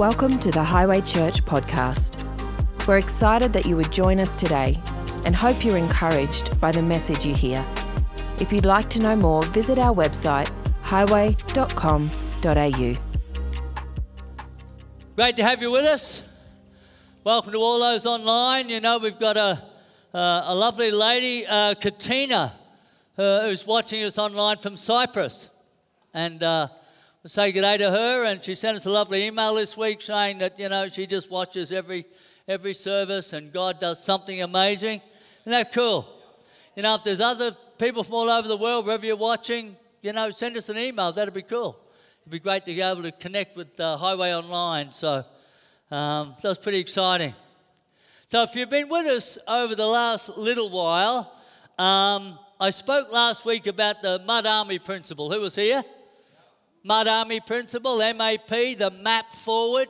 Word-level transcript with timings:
Welcome 0.00 0.38
to 0.38 0.50
the 0.50 0.64
Highway 0.64 1.02
Church 1.02 1.44
podcast. 1.44 2.16
We're 2.88 2.96
excited 2.96 3.52
that 3.52 3.66
you 3.66 3.76
would 3.76 3.92
join 3.92 4.18
us 4.18 4.34
today 4.34 4.80
and 5.26 5.36
hope 5.36 5.62
you're 5.62 5.76
encouraged 5.76 6.58
by 6.58 6.72
the 6.72 6.80
message 6.80 7.26
you 7.26 7.34
hear. 7.34 7.62
If 8.40 8.50
you'd 8.50 8.64
like 8.64 8.88
to 8.90 8.98
know 8.98 9.14
more, 9.14 9.42
visit 9.42 9.78
our 9.78 9.94
website 9.94 10.50
highway.com.au. 10.80 12.06
Great 15.16 15.36
to 15.36 15.42
have 15.42 15.60
you 15.60 15.70
with 15.70 15.84
us. 15.84 16.22
Welcome 17.22 17.52
to 17.52 17.58
all 17.58 17.78
those 17.78 18.06
online. 18.06 18.70
You 18.70 18.80
know, 18.80 18.96
we've 18.96 19.18
got 19.18 19.36
a, 19.36 19.62
uh, 20.14 20.44
a 20.46 20.54
lovely 20.54 20.92
lady, 20.92 21.46
uh, 21.46 21.74
Katina, 21.74 22.54
uh, 23.18 23.42
who's 23.42 23.66
watching 23.66 24.02
us 24.04 24.16
online 24.16 24.56
from 24.56 24.78
Cyprus. 24.78 25.50
And 26.14 26.42
say 27.28 27.52
good 27.52 27.62
day 27.62 27.76
to 27.76 27.90
her. 27.90 28.24
And 28.24 28.42
she 28.42 28.54
sent 28.54 28.76
us 28.76 28.86
a 28.86 28.90
lovely 28.90 29.26
email 29.26 29.54
this 29.54 29.76
week 29.76 30.00
saying 30.00 30.38
that, 30.38 30.58
you 30.58 30.68
know, 30.68 30.88
she 30.88 31.06
just 31.06 31.30
watches 31.30 31.70
every, 31.70 32.06
every 32.48 32.72
service 32.72 33.32
and 33.32 33.52
God 33.52 33.78
does 33.78 34.02
something 34.02 34.42
amazing. 34.42 35.02
Isn't 35.42 35.52
that 35.52 35.72
cool? 35.72 36.08
You 36.74 36.82
know, 36.82 36.94
if 36.94 37.04
there's 37.04 37.20
other 37.20 37.52
people 37.78 38.04
from 38.04 38.14
all 38.14 38.30
over 38.30 38.48
the 38.48 38.56
world, 38.56 38.86
wherever 38.86 39.04
you're 39.04 39.16
watching, 39.16 39.76
you 40.00 40.12
know, 40.12 40.30
send 40.30 40.56
us 40.56 40.68
an 40.70 40.78
email. 40.78 41.12
That'd 41.12 41.34
be 41.34 41.42
cool. 41.42 41.78
It'd 42.22 42.32
be 42.32 42.38
great 42.38 42.64
to 42.64 42.74
be 42.74 42.80
able 42.80 43.02
to 43.02 43.12
connect 43.12 43.56
with 43.56 43.78
uh, 43.78 43.96
Highway 43.98 44.32
Online. 44.32 44.90
So 44.92 45.24
um, 45.90 46.34
that 46.40 46.48
was 46.48 46.58
pretty 46.58 46.78
exciting. 46.78 47.34
So 48.26 48.42
if 48.44 48.54
you've 48.54 48.70
been 48.70 48.88
with 48.88 49.06
us 49.06 49.36
over 49.46 49.74
the 49.74 49.86
last 49.86 50.38
little 50.38 50.70
while, 50.70 51.36
um, 51.78 52.38
I 52.58 52.70
spoke 52.70 53.12
last 53.12 53.44
week 53.44 53.66
about 53.66 54.00
the 54.00 54.22
Mud 54.24 54.46
Army 54.46 54.78
Principle. 54.78 55.30
Who 55.30 55.40
was 55.40 55.56
here? 55.56 55.82
Mud 56.82 57.08
Army 57.08 57.40
Principle, 57.40 57.98
MAP, 57.98 58.48
the 58.48 58.92
map 59.02 59.32
forward. 59.32 59.88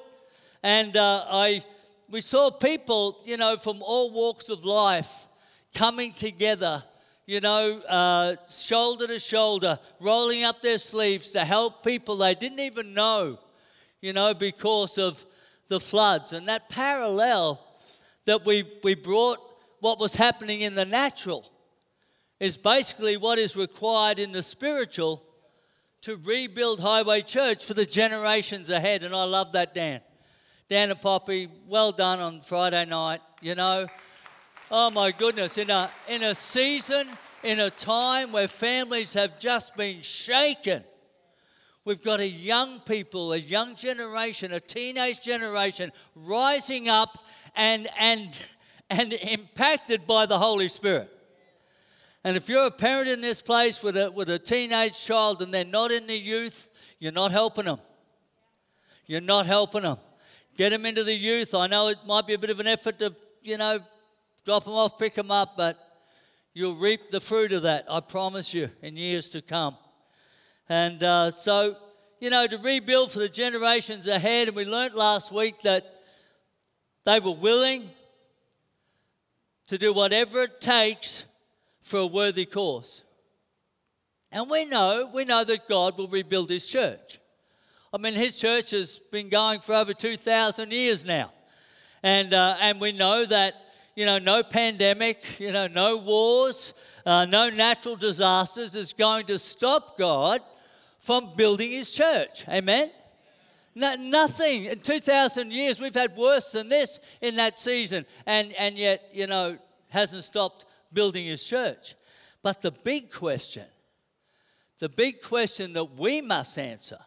And 0.63 0.97
uh, 0.97 1.25
I, 1.31 1.65
we 2.09 2.21
saw 2.21 2.51
people, 2.51 3.23
you 3.25 3.37
know, 3.37 3.57
from 3.57 3.83
all 3.83 4.13
walks 4.13 4.49
of 4.49 4.65
life 4.65 5.27
coming 5.75 6.13
together 6.13 6.83
you 7.31 7.39
know, 7.39 7.81
uh, 7.89 8.35
shoulder 8.51 9.07
to 9.07 9.21
shoulder, 9.21 9.79
rolling 10.01 10.43
up 10.43 10.63
their 10.63 10.79
sleeves 10.79 11.31
to 11.31 11.45
help 11.45 11.85
people 11.85 12.17
they 12.17 12.35
didn't 12.35 12.59
even 12.59 12.93
know, 12.93 13.39
you 14.01 14.13
know, 14.13 14.35
because 14.35 14.99
of 14.99 15.25
the 15.69 15.79
floods. 15.79 16.33
And 16.33 16.49
that 16.49 16.69
parallel 16.69 17.65
that 18.25 18.45
we, 18.45 18.65
we 18.83 18.97
brought 18.97 19.39
what 19.79 20.01
was 20.01 20.17
happening 20.17 20.63
in 20.63 20.75
the 20.75 20.85
natural 20.85 21.49
is 22.41 22.57
basically 22.57 23.17
what 23.17 23.39
is 23.39 23.57
required 23.57 24.19
in 24.19 24.33
the 24.33 24.43
spiritual 24.43 25.23
to 26.03 26.17
rebuild 26.17 26.81
Highway 26.81 27.21
Church 27.21 27.65
for 27.65 27.75
the 27.75 27.85
generations 27.85 28.71
ahead. 28.71 29.03
And 29.03 29.15
I 29.15 29.25
love 29.25 29.53
that, 29.53 29.75
Dan. 29.75 30.01
Dan 30.69 30.91
and 30.91 31.01
Poppy, 31.01 31.49
well 31.67 31.93
done 31.93 32.21
on 32.21 32.41
Friday 32.41 32.85
night, 32.87 33.21
you 33.43 33.55
know. 33.55 33.87
Oh 34.71 34.91
my 34.91 35.11
goodness, 35.11 35.59
in 35.59 35.69
a, 35.69 35.91
in 36.09 36.23
a 36.23 36.35
season, 36.35 37.09
in 37.43 37.59
a 37.59 37.71
time 37.71 38.33
where 38.33 38.47
families 38.47 39.15
have 39.15 39.41
just 39.41 39.77
been 39.77 40.01
shaken, 40.01 40.85
we've 41.85 42.03
got 42.03 42.21
a 42.21 42.29
young 42.29 42.79
people, 42.81 43.33
a 43.33 43.37
young 43.37 43.75
generation, 43.75 44.53
a 44.53 44.61
teenage 44.61 45.21
generation 45.21 45.91
rising 46.15 46.89
up 46.89 47.19
and, 47.57 47.89
and, 47.99 48.47
and 48.89 49.13
impacted 49.13 50.07
by 50.07 50.25
the 50.25 50.39
Holy 50.39 50.69
Spirit. 50.69 51.11
And 52.23 52.37
if 52.37 52.49
you're 52.49 52.67
a 52.67 52.71
parent 52.71 53.09
in 53.09 53.21
this 53.21 53.41
place 53.41 53.83
with 53.83 53.97
a, 53.97 54.11
with 54.11 54.29
a 54.29 54.39
teenage 54.39 55.03
child 55.03 55.41
and 55.41 55.53
they're 55.53 55.65
not 55.65 55.91
in 55.91 56.07
the 56.07 56.17
youth, 56.17 56.69
you're 56.99 57.13
not 57.13 57.31
helping 57.31 57.65
them. 57.65 57.79
You're 59.07 59.23
not 59.23 59.47
helping 59.47 59.83
them. 59.83 59.97
Get 60.57 60.71
them 60.71 60.85
into 60.85 61.03
the 61.03 61.15
youth. 61.15 61.55
I 61.55 61.67
know 61.67 61.89
it 61.89 61.99
might 62.07 62.27
be 62.27 62.35
a 62.35 62.39
bit 62.39 62.51
of 62.51 62.61
an 62.61 62.67
effort 62.67 62.99
to, 62.99 63.15
you 63.43 63.57
know, 63.57 63.81
drop 64.45 64.65
them 64.65 64.75
off, 64.75 64.99
pick 64.99 65.15
them 65.15 65.31
up, 65.31 65.57
but 65.57 65.79
you'll 66.53 66.77
reap 66.77 67.11
the 67.11 67.21
fruit 67.21 67.53
of 67.53 67.63
that, 67.63 67.87
I 67.89 68.01
promise 68.01 68.53
you, 68.53 68.71
in 68.83 68.97
years 68.97 69.31
to 69.31 69.41
come. 69.41 69.77
And 70.69 71.03
uh, 71.03 71.31
so, 71.31 71.77
you 72.21 72.29
know, 72.29 72.47
to 72.47 72.59
rebuild 72.59 73.13
for 73.13 73.21
the 73.21 73.29
generations 73.29 74.07
ahead, 74.07 74.49
and 74.49 74.57
we 74.57 74.67
learnt 74.67 74.95
last 74.95 75.33
week 75.33 75.63
that 75.63 76.03
they 77.05 77.19
were 77.19 77.31
willing 77.31 77.89
to 79.69 79.79
do 79.79 79.93
whatever 79.95 80.43
it 80.43 80.61
takes 80.61 81.25
for 81.91 81.99
a 81.99 82.07
worthy 82.07 82.47
cause. 82.47 83.03
And 84.33 84.49
we 84.49 84.65
know, 84.65 85.11
we 85.13 85.25
know 85.25 85.43
that 85.43 85.69
God 85.69 85.99
will 85.99 86.09
rebuild 86.09 86.49
His 86.49 86.67
church. 86.67 87.19
I 87.93 87.99
mean, 87.99 88.15
His 88.15 88.39
church 88.39 88.71
has 88.71 88.99
been 89.11 89.29
going 89.29 89.61
for 89.61 89.75
over 89.75 89.93
2,000 89.93 90.73
years 90.73 91.05
now. 91.05 91.33
And, 92.03 92.33
uh, 92.33 92.57
and 92.61 92.81
we 92.81 92.93
know 92.93 93.27
that 93.27 93.55
you 93.97 94.07
know, 94.07 94.19
no 94.19 94.43
pandemic, 94.43 95.41
you 95.41 95.53
know, 95.53 95.67
no 95.67 95.99
wars, 95.99 96.73
uh, 97.05 97.25
no 97.27 97.51
natural 97.51 97.97
disasters 97.97 98.75
is 98.75 98.93
going 98.93 99.27
to 99.27 99.39
stop 99.39 99.99
God 99.99 100.41
from 100.99 101.33
building 101.37 101.73
his 101.73 101.93
church. 101.93 102.49
Amen? 102.49 102.91
No, 103.75 103.97
nothing. 103.97 104.67
In 104.67 104.81
2,000 104.81 105.53
years, 105.53 105.81
we've 105.81 105.95
had 105.95 106.17
worse 106.17 106.53
than 106.53 106.69
this 106.69 107.01
in 107.21 107.37
that 107.37 107.59
season, 107.59 108.07
and, 108.27 108.53
and 108.55 108.79
yet, 108.79 109.11
you 109.13 109.27
know, 109.27 109.59
hasn't 109.91 110.25
stopped 110.25 110.65
building 110.93 111.27
his 111.27 111.45
church. 111.45 111.95
But 112.43 112.63
the 112.63 112.71
big 112.71 113.11
question, 113.11 113.67
the 114.79 114.89
big 114.89 115.23
question 115.23 115.73
that 115.75 115.97
we 115.97 116.21
must 116.21 116.59
answer 116.59 116.99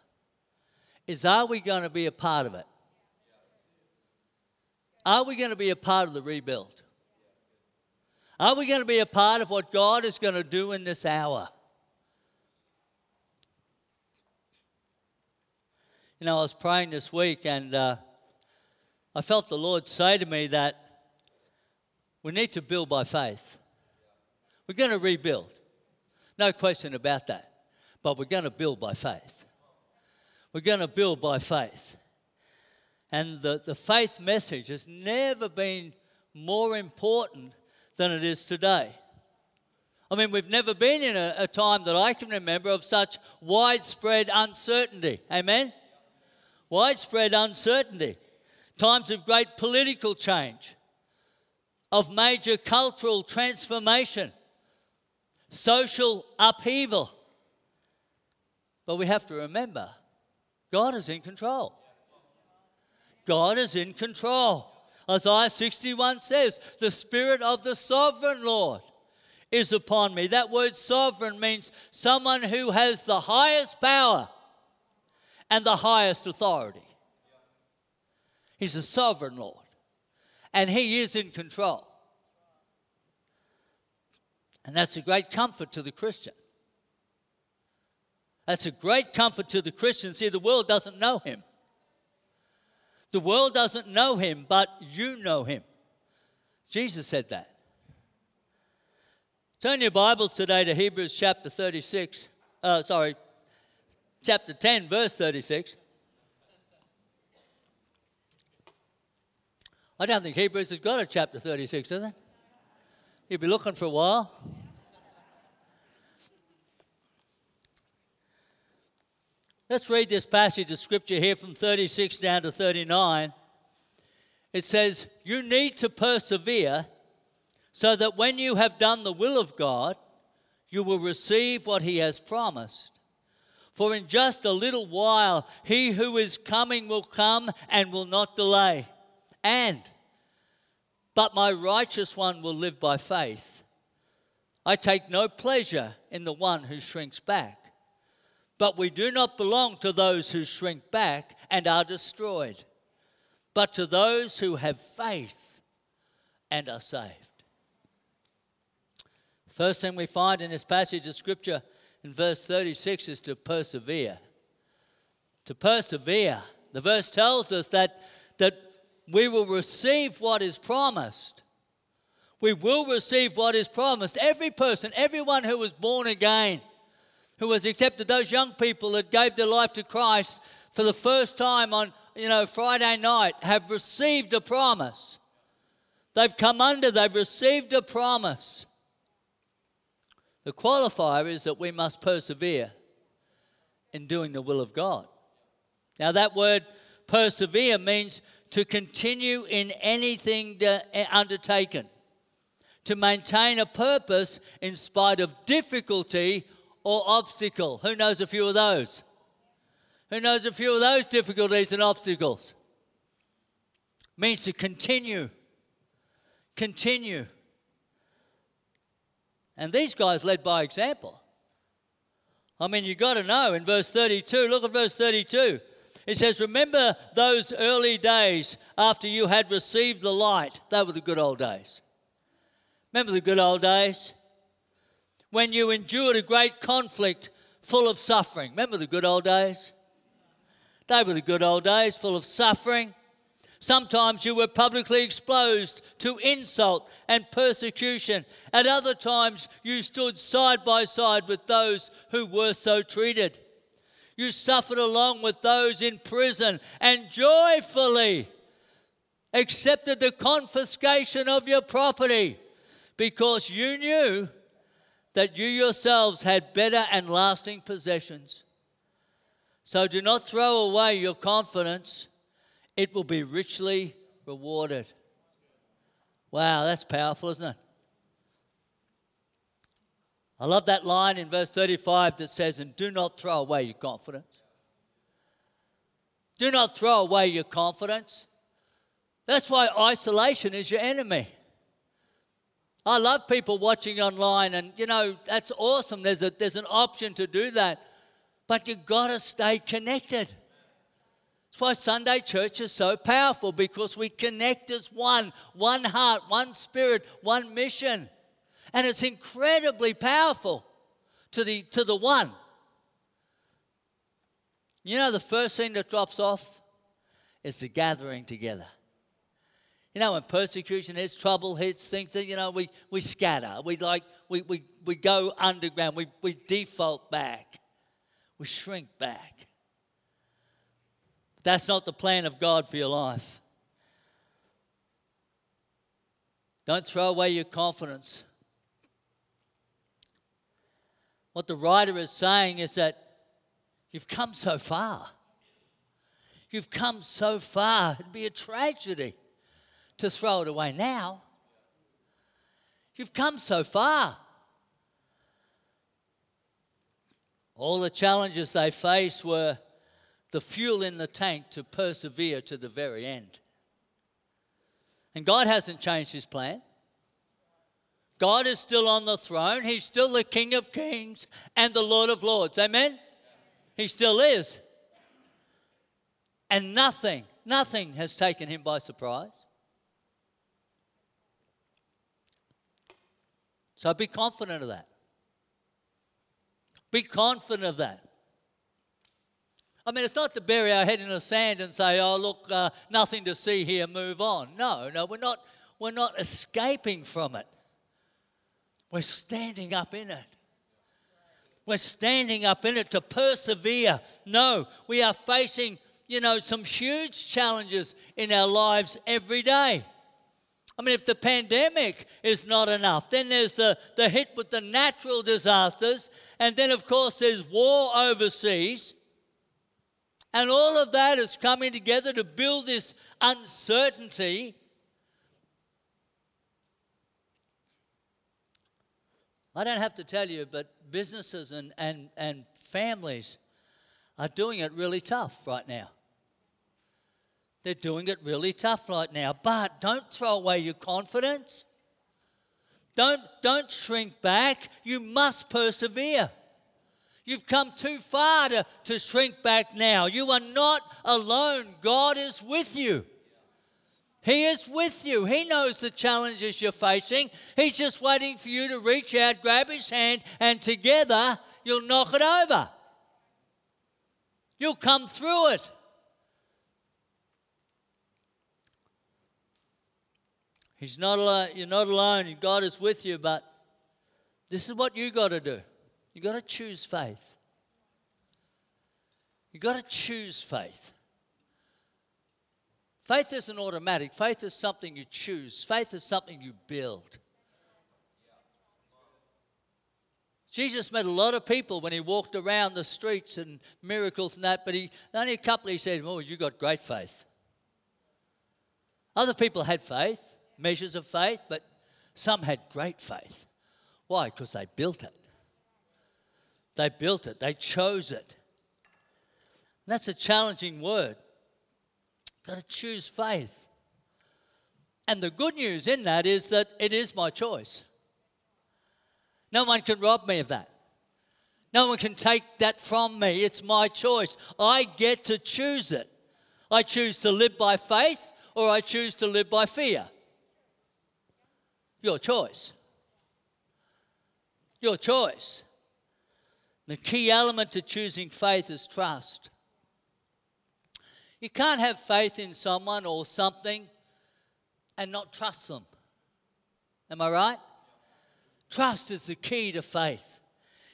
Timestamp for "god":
9.70-10.04, 60.70-60.94, 63.26-63.58, 129.56-129.96, 194.74-195.06, 332.40-332.68, 365.24-365.48, 368.18-368.46, 451.80-452.18, 472.40-472.64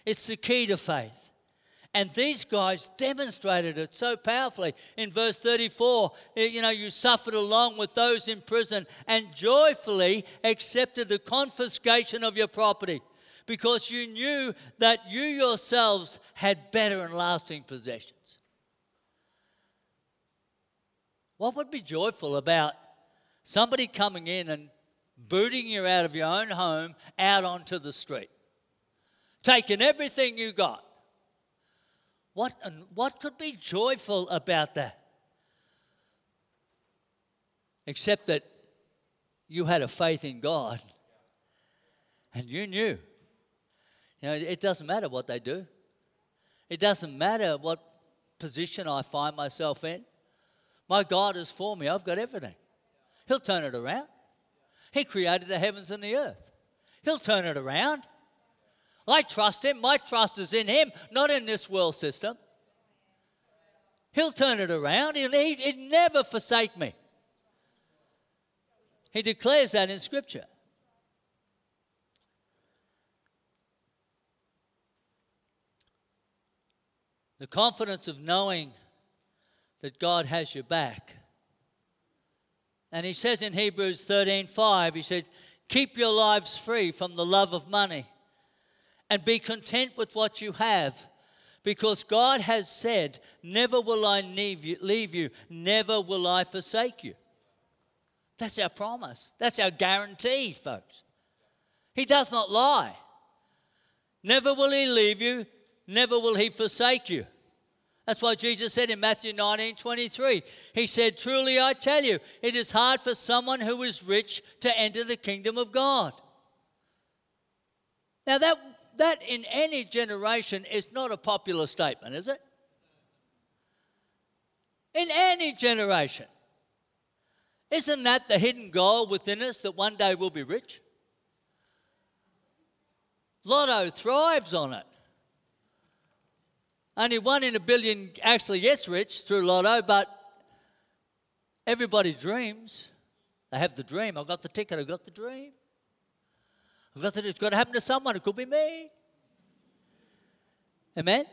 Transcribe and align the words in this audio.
It's 0.04 0.26
the 0.26 0.34
key 0.36 0.66
to 0.66 0.76
faith. 0.76 1.30
And 1.94 2.12
these 2.14 2.44
guys 2.44 2.90
demonstrated 2.96 3.78
it 3.78 3.94
so 3.94 4.16
powerfully. 4.16 4.74
In 4.96 5.12
verse 5.12 5.38
34, 5.38 6.10
eh, 6.36 6.46
you 6.46 6.62
know, 6.62 6.70
you 6.70 6.90
suffered 6.90 7.34
along 7.34 7.78
with 7.78 7.94
those 7.94 8.26
in 8.26 8.40
prison 8.40 8.88
and 9.06 9.32
joyfully 9.32 10.24
accepted 10.42 11.08
the 11.08 11.20
confiscation 11.20 12.24
of 12.24 12.36
your 12.36 12.48
property 12.48 13.00
because 13.46 13.88
you 13.88 14.08
knew 14.08 14.52
that 14.78 14.98
you 15.08 15.22
yourselves 15.22 16.18
had 16.34 16.72
better 16.72 17.02
and 17.02 17.14
lasting 17.14 17.62
possessions. 17.62 18.39
What 21.40 21.56
would 21.56 21.70
be 21.70 21.80
joyful 21.80 22.36
about 22.36 22.74
somebody 23.44 23.86
coming 23.86 24.26
in 24.26 24.50
and 24.50 24.68
booting 25.16 25.66
you 25.66 25.86
out 25.86 26.04
of 26.04 26.14
your 26.14 26.26
own 26.26 26.48
home 26.50 26.94
out 27.18 27.44
onto 27.44 27.78
the 27.78 27.94
street, 27.94 28.28
taking 29.42 29.80
everything 29.80 30.36
you 30.36 30.52
got? 30.52 30.84
What, 32.34 32.52
what 32.92 33.20
could 33.22 33.38
be 33.38 33.52
joyful 33.58 34.28
about 34.28 34.74
that? 34.74 35.00
Except 37.86 38.26
that 38.26 38.44
you 39.48 39.64
had 39.64 39.80
a 39.80 39.88
faith 39.88 40.26
in 40.26 40.40
God 40.40 40.78
and 42.34 42.44
you 42.44 42.66
knew. 42.66 42.98
You 44.20 44.28
know, 44.28 44.34
it 44.34 44.60
doesn't 44.60 44.86
matter 44.86 45.08
what 45.08 45.26
they 45.26 45.38
do, 45.38 45.66
it 46.68 46.80
doesn't 46.80 47.16
matter 47.16 47.56
what 47.56 47.82
position 48.38 48.86
I 48.86 49.00
find 49.00 49.34
myself 49.34 49.84
in. 49.84 50.04
My 50.90 51.04
God 51.04 51.36
is 51.36 51.52
for 51.52 51.76
me, 51.76 51.86
I've 51.86 52.02
got 52.02 52.18
everything. 52.18 52.56
He'll 53.28 53.38
turn 53.38 53.62
it 53.62 53.76
around. 53.76 54.08
He 54.90 55.04
created 55.04 55.46
the 55.46 55.58
heavens 55.58 55.92
and 55.92 56.02
the 56.02 56.16
earth, 56.16 56.50
He'll 57.04 57.18
turn 57.18 57.46
it 57.46 57.56
around. 57.56 58.02
I 59.08 59.22
trust 59.22 59.64
Him. 59.64 59.80
My 59.80 59.96
trust 59.96 60.38
is 60.38 60.52
in 60.52 60.66
Him, 60.66 60.92
not 61.10 61.30
in 61.30 61.46
this 61.46 61.70
world 61.70 61.96
system. 61.96 62.36
He'll 64.12 64.32
turn 64.32 64.60
it 64.60 64.70
around. 64.70 65.16
He'll, 65.16 65.30
he, 65.30 65.54
he'd 65.54 65.78
never 65.78 66.22
forsake 66.22 66.76
me. 66.76 66.92
He 69.12 69.22
declares 69.22 69.72
that 69.72 69.90
in 69.90 69.98
Scripture. 69.98 70.44
The 77.38 77.46
confidence 77.46 78.06
of 78.06 78.20
knowing 78.20 78.72
that 79.82 79.98
God 79.98 80.26
has 80.26 80.54
your 80.54 80.64
back. 80.64 81.14
And 82.92 83.06
he 83.06 83.12
says 83.12 83.42
in 83.42 83.52
Hebrews 83.52 84.04
13 84.04 84.46
5, 84.46 84.94
he 84.94 85.02
said, 85.02 85.24
Keep 85.68 85.96
your 85.96 86.12
lives 86.12 86.58
free 86.58 86.90
from 86.90 87.14
the 87.14 87.24
love 87.24 87.54
of 87.54 87.70
money 87.70 88.06
and 89.08 89.24
be 89.24 89.38
content 89.38 89.92
with 89.96 90.14
what 90.14 90.40
you 90.40 90.52
have. 90.52 91.08
Because 91.62 92.02
God 92.04 92.40
has 92.40 92.70
said, 92.70 93.20
Never 93.42 93.80
will 93.80 94.06
I 94.06 94.22
leave 94.22 94.64
you, 94.64 94.76
leave 94.80 95.14
you, 95.14 95.30
never 95.48 96.00
will 96.00 96.26
I 96.26 96.44
forsake 96.44 97.04
you. 97.04 97.14
That's 98.38 98.58
our 98.58 98.70
promise. 98.70 99.32
That's 99.38 99.58
our 99.58 99.70
guarantee, 99.70 100.54
folks. 100.54 101.04
He 101.94 102.06
does 102.06 102.32
not 102.32 102.50
lie. 102.50 102.96
Never 104.22 104.54
will 104.54 104.70
he 104.70 104.86
leave 104.88 105.20
you, 105.20 105.46
never 105.86 106.18
will 106.18 106.36
he 106.36 106.48
forsake 106.50 107.10
you. 107.10 107.26
That's 108.10 108.22
why 108.22 108.34
Jesus 108.34 108.74
said 108.74 108.90
in 108.90 108.98
Matthew 108.98 109.32
19 109.32 109.76
23, 109.76 110.42
He 110.74 110.88
said, 110.88 111.16
Truly 111.16 111.60
I 111.60 111.74
tell 111.74 112.02
you, 112.02 112.18
it 112.42 112.56
is 112.56 112.72
hard 112.72 113.00
for 113.00 113.14
someone 113.14 113.60
who 113.60 113.84
is 113.84 114.02
rich 114.02 114.42
to 114.62 114.76
enter 114.76 115.04
the 115.04 115.14
kingdom 115.14 115.56
of 115.56 115.70
God. 115.70 116.12
Now, 118.26 118.38
that 118.38 118.58
that 118.96 119.22
in 119.22 119.44
any 119.52 119.84
generation 119.84 120.64
is 120.64 120.90
not 120.90 121.12
a 121.12 121.16
popular 121.16 121.68
statement, 121.68 122.16
is 122.16 122.26
it? 122.26 122.40
In 124.92 125.06
any 125.12 125.54
generation. 125.54 126.26
Isn't 127.70 128.02
that 128.02 128.26
the 128.26 128.40
hidden 128.40 128.70
goal 128.70 129.06
within 129.06 129.40
us 129.40 129.62
that 129.62 129.76
one 129.76 129.94
day 129.94 130.16
we'll 130.16 130.30
be 130.30 130.42
rich? 130.42 130.80
Lotto 133.44 133.88
thrives 133.88 134.52
on 134.52 134.72
it. 134.72 134.84
Only 137.00 137.18
one 137.18 137.42
in 137.42 137.56
a 137.56 137.60
billion 137.60 138.10
actually 138.22 138.60
gets 138.60 138.86
rich 138.86 139.22
through 139.22 139.46
Lotto, 139.46 139.80
but 139.80 140.06
everybody 141.66 142.12
dreams. 142.12 142.90
They 143.50 143.58
have 143.58 143.74
the 143.74 143.82
dream. 143.82 144.18
I've 144.18 144.26
got 144.26 144.42
the 144.42 144.50
ticket, 144.50 144.78
I've 144.78 144.86
got 144.86 145.06
the 145.06 145.10
dream. 145.10 145.52
I've 146.94 147.00
got 147.00 147.14
to, 147.14 147.26
it's 147.26 147.38
got 147.38 147.52
to 147.52 147.56
happen 147.56 147.72
to 147.72 147.80
someone. 147.80 148.16
It 148.16 148.22
could 148.22 148.36
be 148.36 148.44
me. 148.44 148.90
Amen? 150.98 151.24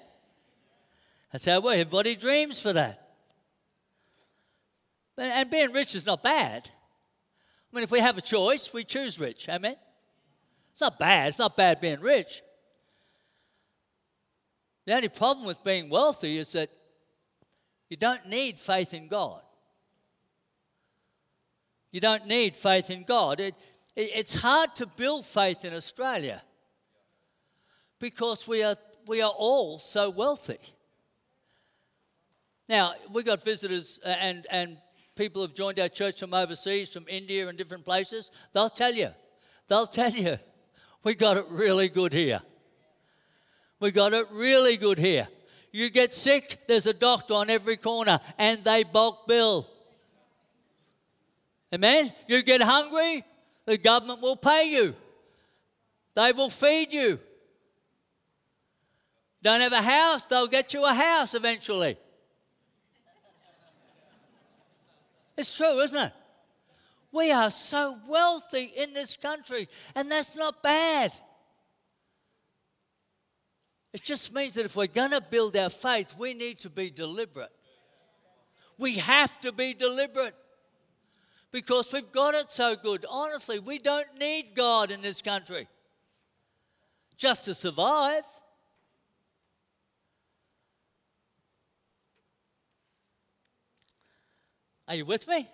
That's 1.34 1.44
how 1.44 1.58
everybody 1.58 2.16
dreams 2.16 2.62
for 2.62 2.72
that. 2.72 3.10
And 5.18 5.50
being 5.50 5.74
rich 5.74 5.96
is 5.96 6.06
not 6.06 6.24
bad. 6.24 6.72
I 7.74 7.76
mean, 7.76 7.84
if 7.84 7.92
we 7.92 8.00
have 8.00 8.18
a 8.18 8.22
choice, 8.22 8.74
we 8.74 8.86
choose 8.86 9.20
rich. 9.20 9.50
Amen? 9.50 9.76
It's 10.72 10.80
not 10.80 10.98
bad. 10.98 11.28
It's 11.28 11.40
not 11.40 11.58
bad 11.58 11.82
being 11.82 12.00
rich. 12.00 12.42
The 14.88 14.96
only 14.96 15.10
problem 15.10 15.46
with 15.46 15.62
being 15.66 15.90
wealthy 15.90 16.38
is 16.38 16.54
that 16.54 16.70
You 17.90 17.98
don't 17.98 18.28
need 18.28 18.60
faith 18.60 18.94
in 18.94 19.08
God. 19.08 19.42
You 21.92 22.02
don't 22.02 22.28
need 22.28 22.56
faith 22.56 22.90
in 22.90 23.04
God. 23.04 23.40
It, 23.40 23.56
it, 23.96 24.12
it's 24.16 24.34
hard 24.34 24.76
to 24.76 24.86
build 24.86 25.26
faith 25.26 25.64
in 25.64 25.74
Australia 25.74 26.42
because 28.00 28.48
we 28.48 28.64
are, 28.64 28.76
we 29.08 29.22
are 29.22 29.32
all 29.32 29.80
so 29.80 30.10
wealthy. 30.10 30.60
Now, 32.68 32.92
we 33.12 33.24
got 33.24 33.44
visitors 33.44 34.00
uh, 34.06 34.10
and, 34.10 34.46
and 34.52 34.78
people 35.16 35.42
have 35.42 35.54
joined 35.54 35.80
our 35.80 35.88
church 35.88 36.20
from 36.20 36.34
overseas, 36.34 36.92
from 36.92 37.06
India 37.08 37.48
and 37.48 37.58
different 37.58 37.86
places. 37.86 38.32
They'll 38.52 38.70
tell 38.70 38.94
you, 38.94 39.10
they'll 39.68 39.88
tell 39.88 40.12
you, 40.12 40.38
we 41.04 41.16
got 41.16 41.38
it 41.38 41.46
really 41.50 41.88
good 41.88 42.12
here. 42.12 42.42
We 43.80 43.92
got 43.92 44.14
it 44.14 44.28
really 44.32 44.78
good 44.78 44.98
here. 44.98 45.28
You 45.72 45.90
get 45.90 46.14
sick, 46.14 46.60
there's 46.68 46.88
a 46.88 46.94
doctor 46.94 47.36
on 47.36 47.50
every 47.50 47.78
corner, 47.78 48.20
and 48.38 48.64
they 48.64 48.84
bulk 48.84 49.28
bill. 49.28 49.68
Amen? 51.74 52.12
You 52.28 52.42
get 52.42 52.62
hungry, 52.62 53.24
the 53.66 53.78
government 53.78 54.22
will 54.22 54.38
pay 54.38 54.72
you, 54.72 54.96
they 56.16 56.32
will 56.32 56.50
feed 56.50 56.94
you. 56.94 57.20
Don't 59.44 59.62
have 59.62 59.74
a 59.74 59.82
house, 59.82 60.26
they'll 60.26 60.48
get 60.48 60.74
you 60.74 60.84
a 60.84 60.94
house 60.94 61.36
eventually. 61.36 61.98
It's 65.38 65.56
true, 65.56 65.80
isn't 65.82 66.00
it? 66.08 66.14
We 67.12 67.32
are 67.32 67.52
so 67.52 68.00
wealthy 68.08 68.72
in 68.76 68.94
this 68.94 69.16
country, 69.16 69.70
and 69.96 70.10
that's 70.10 70.36
not 70.36 70.64
bad. 70.64 71.12
It 73.94 74.04
just 74.04 74.34
means 74.34 74.56
that 74.56 74.66
if 74.66 74.76
we're 74.76 74.88
going 74.88 75.12
to 75.12 75.22
build 75.22 75.56
our 75.56 75.70
faith, 75.70 76.16
we 76.18 76.34
need 76.34 76.60
to 76.60 76.70
be 76.70 76.90
deliberate. 76.90 77.52
We 78.78 78.98
have 78.98 79.40
to 79.42 79.52
be 79.52 79.74
deliberate 79.74 80.36
because 81.52 81.92
we've 81.92 82.12
got 82.12 82.36
it 82.36 82.50
so 82.50 82.76
good. 82.76 83.06
Honestly, 83.10 83.60
we 83.60 83.80
don't 83.80 84.08
need 84.20 84.50
God 84.56 84.92
in 84.92 85.02
this 85.02 85.22
country 85.22 85.68
just 87.18 87.46
to 87.46 87.54
survive. 87.54 88.24
Are 94.88 94.96
you 94.96 95.06
with 95.06 95.28
me? 95.28 95.48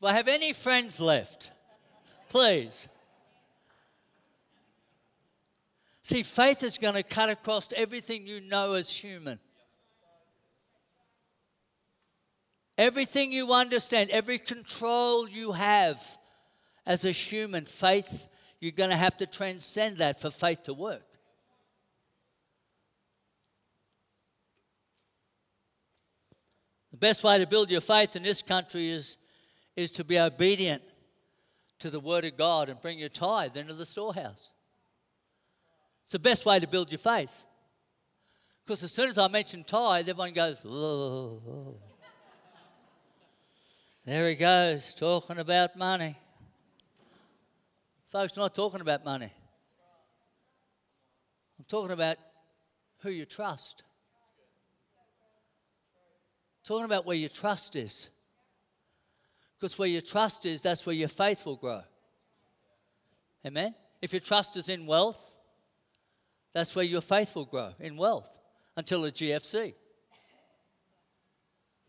Do 0.00 0.06
I 0.06 0.12
have 0.12 0.28
any 0.28 0.52
friends 0.52 1.00
left? 1.00 1.50
Please. 2.28 2.88
See, 6.08 6.22
faith 6.22 6.62
is 6.62 6.78
going 6.78 6.94
to 6.94 7.02
cut 7.02 7.28
across 7.28 7.70
everything 7.76 8.26
you 8.26 8.40
know 8.40 8.72
as 8.72 8.90
human. 8.90 9.38
Everything 12.78 13.30
you 13.30 13.52
understand, 13.52 14.08
every 14.08 14.38
control 14.38 15.28
you 15.28 15.52
have 15.52 16.00
as 16.86 17.04
a 17.04 17.10
human, 17.10 17.66
faith, 17.66 18.26
you're 18.58 18.72
going 18.72 18.88
to 18.88 18.96
have 18.96 19.18
to 19.18 19.26
transcend 19.26 19.98
that 19.98 20.18
for 20.18 20.30
faith 20.30 20.62
to 20.62 20.72
work. 20.72 21.04
The 26.90 26.96
best 26.96 27.22
way 27.22 27.36
to 27.36 27.46
build 27.46 27.70
your 27.70 27.82
faith 27.82 28.16
in 28.16 28.22
this 28.22 28.40
country 28.40 28.88
is, 28.88 29.18
is 29.76 29.90
to 29.90 30.04
be 30.04 30.18
obedient 30.18 30.82
to 31.80 31.90
the 31.90 32.00
Word 32.00 32.24
of 32.24 32.38
God 32.38 32.70
and 32.70 32.80
bring 32.80 32.98
your 32.98 33.10
tithe 33.10 33.58
into 33.58 33.74
the 33.74 33.84
storehouse. 33.84 34.52
It's 36.08 36.12
the 36.14 36.18
best 36.18 36.46
way 36.46 36.58
to 36.58 36.66
build 36.66 36.90
your 36.90 36.98
faith. 36.98 37.44
Because 38.64 38.82
as 38.82 38.92
soon 38.92 39.10
as 39.10 39.18
I 39.18 39.28
mention 39.28 39.62
tithe, 39.62 40.08
everyone 40.08 40.32
goes, 40.32 40.64
oh, 40.64 41.76
There 44.06 44.28
he 44.28 44.34
goes, 44.34 44.94
talking 44.94 45.38
about 45.38 45.76
money. 45.76 46.16
Folks, 48.06 48.36
I'm 48.36 48.42
not 48.42 48.54
talking 48.54 48.80
about 48.80 49.04
money. 49.04 49.30
I'm 51.58 51.64
talking 51.68 51.92
about 51.92 52.16
who 53.02 53.10
you 53.10 53.26
trust 53.26 53.84
talking 56.68 56.84
about 56.84 57.06
where 57.06 57.16
your 57.16 57.30
trust 57.30 57.76
is. 57.76 58.10
Because 59.58 59.78
where 59.78 59.88
your 59.88 60.02
trust 60.02 60.44
is, 60.44 60.60
that's 60.60 60.84
where 60.84 60.94
your 60.94 61.08
faith 61.08 61.46
will 61.46 61.56
grow. 61.56 61.80
Amen? 63.46 63.74
If 64.02 64.12
your 64.12 64.20
trust 64.20 64.56
is 64.58 64.68
in 64.68 64.84
wealth, 64.84 65.37
that's 66.58 66.74
where 66.74 66.84
your 66.84 67.00
faith 67.00 67.36
will 67.36 67.44
grow, 67.44 67.72
in 67.78 67.96
wealth, 67.96 68.36
until 68.76 69.04
a 69.04 69.10
GFC. 69.12 69.74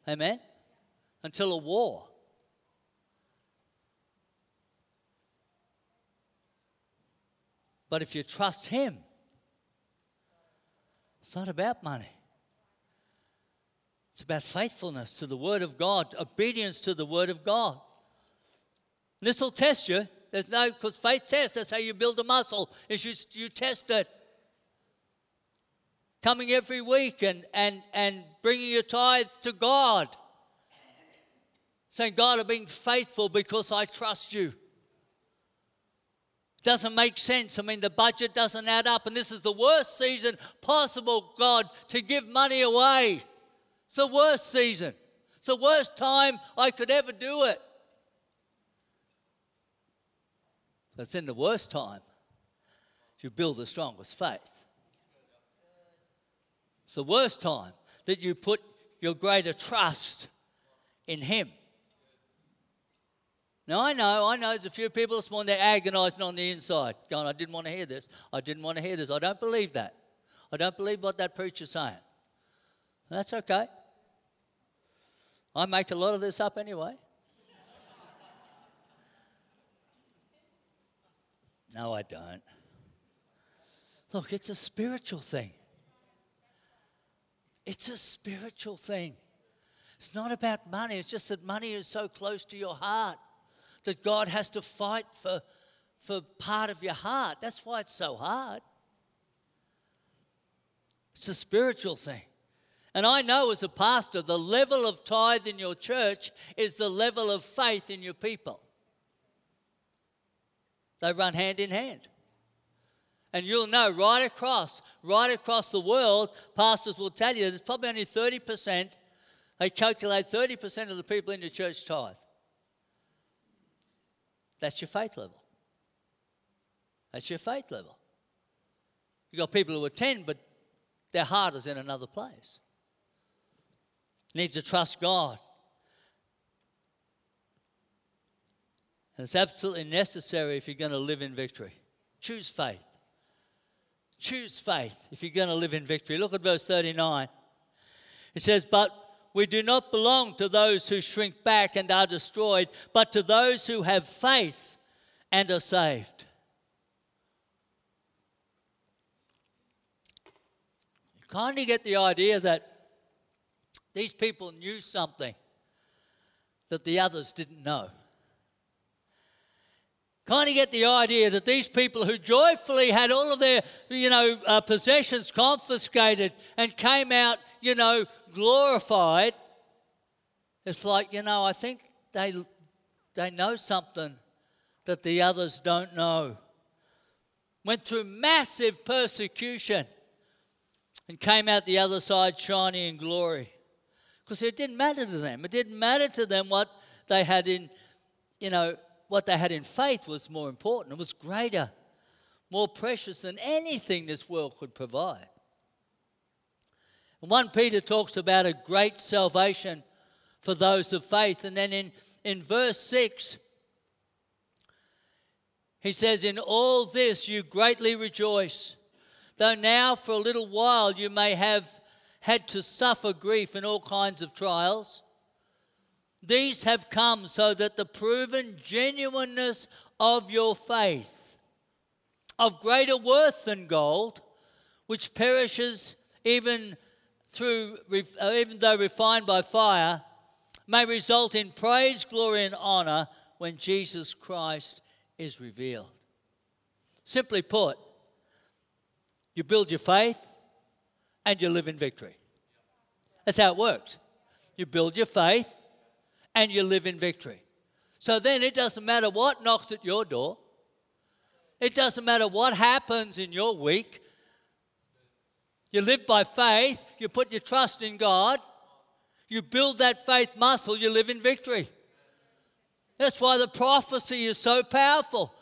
Amen? 0.08 0.39
Until 1.23 1.53
a 1.53 1.58
war. 1.58 2.08
But 7.89 8.03
if 8.03 8.13
you 8.13 8.21
trust 8.21 8.67
Him, 8.67 8.97
it's 11.21 11.36
not 11.36 11.47
about 11.47 11.84
money. 11.84 12.10
It's 14.12 14.21
about 14.21 14.43
faithfulness 14.43 15.13
to 15.19 15.25
the 15.25 15.38
Word 15.38 15.63
of 15.63 15.77
God, 15.77 16.13
obedience 16.19 16.79
to 16.82 16.93
the 16.93 17.05
Word 17.05 17.32
of 17.32 17.43
God. 17.43 17.79
And 19.19 19.27
this 19.27 19.41
will 19.41 19.49
test 19.49 19.89
you. 19.89 20.08
There's 20.32 20.51
no, 20.51 20.69
because 20.69 20.97
faith 20.97 21.23
tests, 21.27 21.55
that's 21.55 21.71
how 21.71 21.77
you 21.77 21.95
build 21.95 22.19
a 22.19 22.23
muscle, 22.23 22.69
is 22.88 23.03
you, 23.03 23.41
you 23.41 23.49
test 23.49 23.89
it. 23.89 24.08
Coming 26.21 26.51
every 26.51 26.82
week 26.82 27.23
and, 27.23 27.45
and, 27.53 27.82
and 27.93 28.23
bringing 28.41 28.71
your 28.71 28.82
tithe 28.82 29.27
to 29.41 29.53
God. 29.53 30.08
Saying, 31.91 32.13
God, 32.15 32.39
I'm 32.39 32.47
being 32.47 32.65
faithful 32.65 33.29
because 33.29 33.71
I 33.71 33.86
trust 33.86 34.34
you. 34.34 34.53
Doesn't 36.62 36.93
make 36.93 37.17
sense. 37.17 37.58
I 37.58 37.62
mean, 37.62 37.79
the 37.79 37.89
budget 37.89 38.34
doesn't 38.34 38.67
add 38.67 38.86
up, 38.86 39.08
and 39.08 39.15
this 39.15 39.32
is 39.32 39.41
the 39.41 39.51
worst 39.51 39.97
season 39.97 40.36
possible, 40.62 41.34
God, 41.39 41.69
to 41.88 42.01
give 42.01 42.27
money 42.27 42.62
away. 42.62 43.23
It's 43.88 43.95
the 43.95 44.08
worst 44.08 44.51
season. 44.51 44.93
It's 45.38 45.47
the 45.47 45.55
worst 45.55 45.95
time 45.95 46.38
I 46.58 46.71
could 46.71 46.91
ever 46.91 47.13
do 47.13 47.45
it. 47.45 47.60
It's 50.97 51.15
in 51.15 51.25
the 51.25 51.34
worst 51.34 51.71
time 51.71 52.01
you 53.21 53.29
build 53.29 53.58
the 53.58 53.65
strongest 53.65 54.19
faith. 54.19 54.59
It's 56.89 56.95
the 56.95 57.04
worst 57.04 57.39
time 57.39 57.71
that 58.06 58.23
you 58.23 58.34
put 58.34 58.60
your 58.99 59.13
greater 59.13 59.54
trust 59.54 60.28
in 61.06 61.21
Him. 61.21 61.47
Now, 63.67 63.82
I 63.82 63.93
know, 63.93 64.28
I 64.28 64.38
know 64.38 64.49
there's 64.49 64.65
a 64.65 64.71
few 64.71 64.89
people 64.89 65.17
this 65.17 65.30
morning, 65.30 65.56
they're 65.56 65.63
agonizing 65.63 66.23
on 66.23 66.34
the 66.34 66.49
inside, 66.49 66.95
going, 67.12 67.28
I 67.28 67.34
didn't 67.34 67.54
want 67.54 67.67
to 67.67 67.71
hear 67.71 67.86
this. 67.86 68.10
I 68.34 68.41
didn't 68.41 68.63
want 68.63 68.78
to 68.78 68.82
hear 68.82 68.95
this. 68.95 69.12
I 69.12 69.19
don't 69.19 69.39
believe 69.39 69.73
that. 69.73 69.93
I 70.52 70.58
don't 70.58 70.75
believe 70.75 71.04
what 71.04 71.19
that 71.19 71.36
preacher's 71.36 71.69
saying. 71.69 71.93
That's 73.08 73.34
okay. 73.34 73.67
I 75.56 75.67
make 75.67 75.91
a 75.91 75.95
lot 75.95 76.15
of 76.15 76.21
this 76.21 76.39
up 76.39 76.58
anyway. 76.58 76.95
No, 81.75 81.93
I 81.93 82.02
don't. 82.02 82.41
Look, 84.12 84.34
it's 84.34 84.49
a 84.49 84.56
spiritual 84.56 85.19
thing. 85.19 85.52
It's 87.65 87.89
a 87.89 87.98
spiritual 87.98 88.78
thing. 88.78 89.15
It's 89.98 90.15
not 90.15 90.32
about 90.32 90.72
money, 90.72 90.98
it's 90.98 91.10
just 91.10 91.30
that 91.30 91.43
money 91.43 91.74
is 91.74 91.86
so 91.86 92.08
close 92.08 92.45
to 92.45 92.58
your 92.58 92.76
heart 92.76 93.17
that 93.84 94.04
God 94.04 94.28
has 94.28 94.50
to 94.52 94.62
fight 94.62 95.06
for, 95.12 95.41
for 96.00 96.22
part 96.39 96.69
of 96.69 96.82
your 96.82 96.93
heart. 96.93 97.38
That's 97.41 97.65
why 97.65 97.82
it's 97.82 97.93
so 97.93 98.15
hard. 98.15 98.62
It's 101.13 101.28
a 101.28 101.34
spiritual 101.34 101.98
thing. 101.98 102.22
And 102.93 103.06
I 103.06 103.22
know 103.22 103.52
as 103.52 103.62
a 103.62 103.69
pastor, 103.69 104.22
the 104.22 104.39
level 104.39 104.88
of 104.88 105.04
tithe 105.04 105.48
in 105.48 105.60
your 105.60 105.76
church 105.76 106.32
is 106.58 106.76
the 106.76 106.89
level 106.89 107.30
of 107.30 107.43
faith 107.43 107.89
in 107.89 108.02
your 108.02 108.13
people. 108.13 108.62
They 111.00 111.13
run 111.13 111.34
hand 111.34 111.60
in 111.60 111.72
hand. 111.72 112.08
And 113.33 113.45
you'll 113.45 113.67
know 113.67 113.91
right 113.91 114.25
across, 114.25 114.81
right 115.03 115.31
across 115.31 115.71
the 115.71 115.79
world, 115.79 116.29
pastors 116.55 116.97
will 116.97 117.11
tell 117.11 117.35
you 117.35 117.49
there's 117.49 117.61
probably 117.61 117.89
only 117.89 118.05
30%, 118.05 118.89
they 119.59 119.69
calculate 119.69 120.25
30% 120.25 120.89
of 120.89 120.97
the 120.97 121.03
people 121.03 121.33
in 121.33 121.41
your 121.41 121.49
church 121.49 121.85
tithe. 121.85 122.15
That's 124.59 124.81
your 124.81 124.87
faith 124.87 125.17
level. 125.17 125.41
That's 127.11 127.29
your 127.29 127.39
faith 127.39 127.65
level. 127.69 127.97
You've 129.31 129.39
got 129.39 129.51
people 129.51 129.75
who 129.75 129.85
attend, 129.85 130.25
but 130.25 130.37
their 131.11 131.25
heart 131.25 131.55
is 131.55 131.67
in 131.67 131.77
another 131.77 132.07
place. 132.07 132.59
You 134.33 134.41
need 134.41 134.51
to 134.53 134.61
trust 134.61 134.99
God. 134.99 135.39
And 139.17 139.25
it's 139.25 139.35
absolutely 139.35 139.83
necessary 139.83 140.57
if 140.57 140.67
you're 140.67 140.75
going 140.75 140.91
to 140.91 140.97
live 140.97 141.21
in 141.21 141.33
victory. 141.33 141.73
Choose 142.19 142.49
faith. 142.49 142.88
Choose 144.19 144.60
faith 144.60 145.08
if 145.12 145.23
you're 145.23 145.32
going 145.32 145.47
to 145.47 145.55
live 145.55 145.73
in 145.73 145.86
victory. 145.86 146.17
Look 146.17 146.34
at 146.34 146.41
verse 146.41 146.65
39. 146.65 147.29
It 148.36 148.41
says, 148.41 148.65
But 148.65 148.91
we 149.34 149.45
do 149.45 149.63
not 149.63 149.91
belong 149.91 150.36
to 150.36 150.49
those 150.49 150.89
who 150.89 151.01
shrink 151.01 151.43
back 151.43 151.75
and 151.75 151.89
are 151.91 152.05
destroyed, 152.05 152.67
but 152.93 153.12
to 153.13 153.23
those 153.23 153.65
who 153.65 153.84
have 153.84 154.05
faith 154.05 154.77
and 155.32 155.49
are 155.51 155.60
saved. 155.60 156.25
You 160.25 161.27
kind 161.29 161.58
of 161.58 161.65
get 161.65 161.84
the 161.84 161.95
idea 161.95 162.39
that 162.39 162.65
these 163.93 164.13
people 164.13 164.51
knew 164.51 164.79
something 164.79 165.34
that 166.69 166.84
the 166.84 166.99
others 166.99 167.32
didn't 167.32 167.63
know. 167.63 167.89
Kind 170.29 170.47
of 170.47 170.53
get 170.53 170.71
the 170.71 170.85
idea 170.85 171.31
that 171.31 171.43
these 171.43 171.67
people 171.67 172.05
who 172.05 172.15
joyfully 172.15 172.91
had 172.91 173.09
all 173.09 173.33
of 173.33 173.39
their, 173.39 173.63
you 173.89 174.11
know, 174.11 174.37
uh, 174.45 174.61
possessions 174.61 175.31
confiscated 175.31 176.33
and 176.55 176.77
came 176.77 177.11
out, 177.11 177.39
you 177.61 177.73
know, 177.73 178.05
glorified, 178.31 179.33
it's 180.67 180.85
like, 180.85 181.11
you 181.13 181.23
know, 181.23 181.43
I 181.43 181.51
think 181.51 181.79
they, 182.13 182.35
they 183.15 183.31
know 183.31 183.55
something 183.55 184.13
that 184.85 185.01
the 185.01 185.23
others 185.23 185.61
don't 185.61 185.95
know. 185.95 186.37
Went 187.65 187.83
through 187.83 188.03
massive 188.03 188.85
persecution 188.85 189.87
and 191.07 191.19
came 191.19 191.49
out 191.49 191.65
the 191.65 191.79
other 191.79 191.99
side 191.99 192.37
shining 192.37 192.87
in 192.87 192.97
glory. 192.97 193.49
Because 194.23 194.43
it 194.43 194.55
didn't 194.55 194.77
matter 194.77 195.07
to 195.07 195.17
them. 195.17 195.43
It 195.43 195.49
didn't 195.49 195.79
matter 195.79 196.07
to 196.07 196.27
them 196.27 196.49
what 196.49 196.69
they 197.07 197.23
had 197.23 197.47
in, 197.47 197.71
you 198.39 198.51
know, 198.51 198.75
what 199.10 199.26
they 199.26 199.38
had 199.38 199.52
in 199.52 199.63
faith 199.63 200.08
was 200.08 200.30
more 200.30 200.48
important. 200.48 200.93
It 200.93 201.00
was 201.00 201.13
greater, 201.13 201.69
more 202.50 202.67
precious 202.67 203.24
than 203.24 203.38
anything 203.39 204.06
this 204.06 204.30
world 204.30 204.56
could 204.58 204.74
provide. 204.74 205.28
And 207.22 207.30
1 207.30 207.50
Peter 207.50 207.82
talks 207.82 208.15
about 208.15 208.45
a 208.45 208.54
great 208.54 209.00
salvation 209.00 209.84
for 210.39 210.56
those 210.56 210.93
of 210.93 211.04
faith. 211.04 211.43
And 211.43 211.58
then 211.58 211.74
in, 211.74 211.91
in 212.24 212.41
verse 212.41 212.80
6, 212.80 213.39
he 215.82 215.91
says, 215.91 216.24
In 216.24 216.38
all 216.38 216.86
this 216.86 217.28
you 217.28 217.43
greatly 217.43 217.95
rejoice, 217.95 218.76
though 219.38 219.56
now 219.56 219.95
for 219.95 220.12
a 220.12 220.17
little 220.17 220.48
while 220.48 220.91
you 220.91 221.10
may 221.10 221.34
have 221.34 221.67
had 222.22 222.48
to 222.50 222.62
suffer 222.62 223.12
grief 223.12 223.56
in 223.56 223.65
all 223.65 223.82
kinds 223.82 224.22
of 224.22 224.34
trials. 224.34 225.02
These 226.21 226.63
have 226.65 226.89
come 226.89 227.27
so 227.27 227.53
that 227.53 227.77
the 227.77 227.86
proven 227.86 228.55
genuineness 228.63 229.67
of 229.99 230.32
your 230.32 230.55
faith, 230.55 231.38
of 232.38 232.60
greater 232.60 232.97
worth 232.97 233.45
than 233.45 233.67
gold, 233.67 234.21
which 234.88 235.13
perishes 235.13 235.95
even 236.25 236.75
through 237.32 237.77
uh, 238.21 238.32
even 238.34 238.58
though 238.58 238.77
refined 238.77 239.25
by 239.25 239.41
fire, 239.41 240.01
may 240.67 240.86
result 240.86 241.36
in 241.36 241.51
praise, 241.51 242.05
glory, 242.05 242.45
and 242.45 242.55
honor 242.60 243.08
when 243.38 243.58
Jesus 243.58 244.13
Christ 244.13 244.82
is 245.17 245.39
revealed. 245.39 245.89
Simply 247.03 247.41
put, 247.41 247.77
you 249.36 249.43
build 249.43 249.71
your 249.71 249.79
faith 249.79 250.19
and 251.25 251.41
you 251.41 251.49
live 251.49 251.67
in 251.67 251.75
victory. 251.75 252.15
That's 253.25 253.38
how 253.38 253.51
it 253.51 253.58
works. 253.58 253.99
You 254.58 254.65
build 254.65 254.97
your 254.97 255.05
faith 255.05 255.53
and 256.39 256.54
you 256.54 256.63
live 256.63 256.88
in 256.88 256.97
victory. 256.97 257.41
So 257.99 258.17
then 258.17 258.43
it 258.43 258.56
doesn't 258.56 258.86
matter 258.86 259.10
what 259.10 259.43
knocks 259.43 259.73
at 259.73 259.84
your 259.84 260.06
door, 260.06 260.38
it 261.60 261.75
doesn't 261.75 262.06
matter 262.06 262.30
what 262.30 262.54
happens 262.54 263.17
in 263.17 263.34
your 263.34 263.58
week. 263.58 264.02
You 265.73 265.82
live 265.82 266.08
by 266.08 266.23
faith, 266.23 266.84
you 266.97 267.10
put 267.10 267.32
your 267.32 267.41
trust 267.41 267.82
in 267.82 267.97
God, 267.97 268.39
you 269.28 269.41
build 269.41 269.80
that 269.80 270.06
faith 270.06 270.30
muscle, 270.38 270.78
you 270.78 270.89
live 270.89 271.10
in 271.10 271.19
victory. 271.19 271.67
That's 272.97 273.19
why 273.19 273.38
the 273.38 273.49
prophecy 273.49 274.23
is 274.23 274.38
so 274.38 274.63
powerful. 274.63 275.34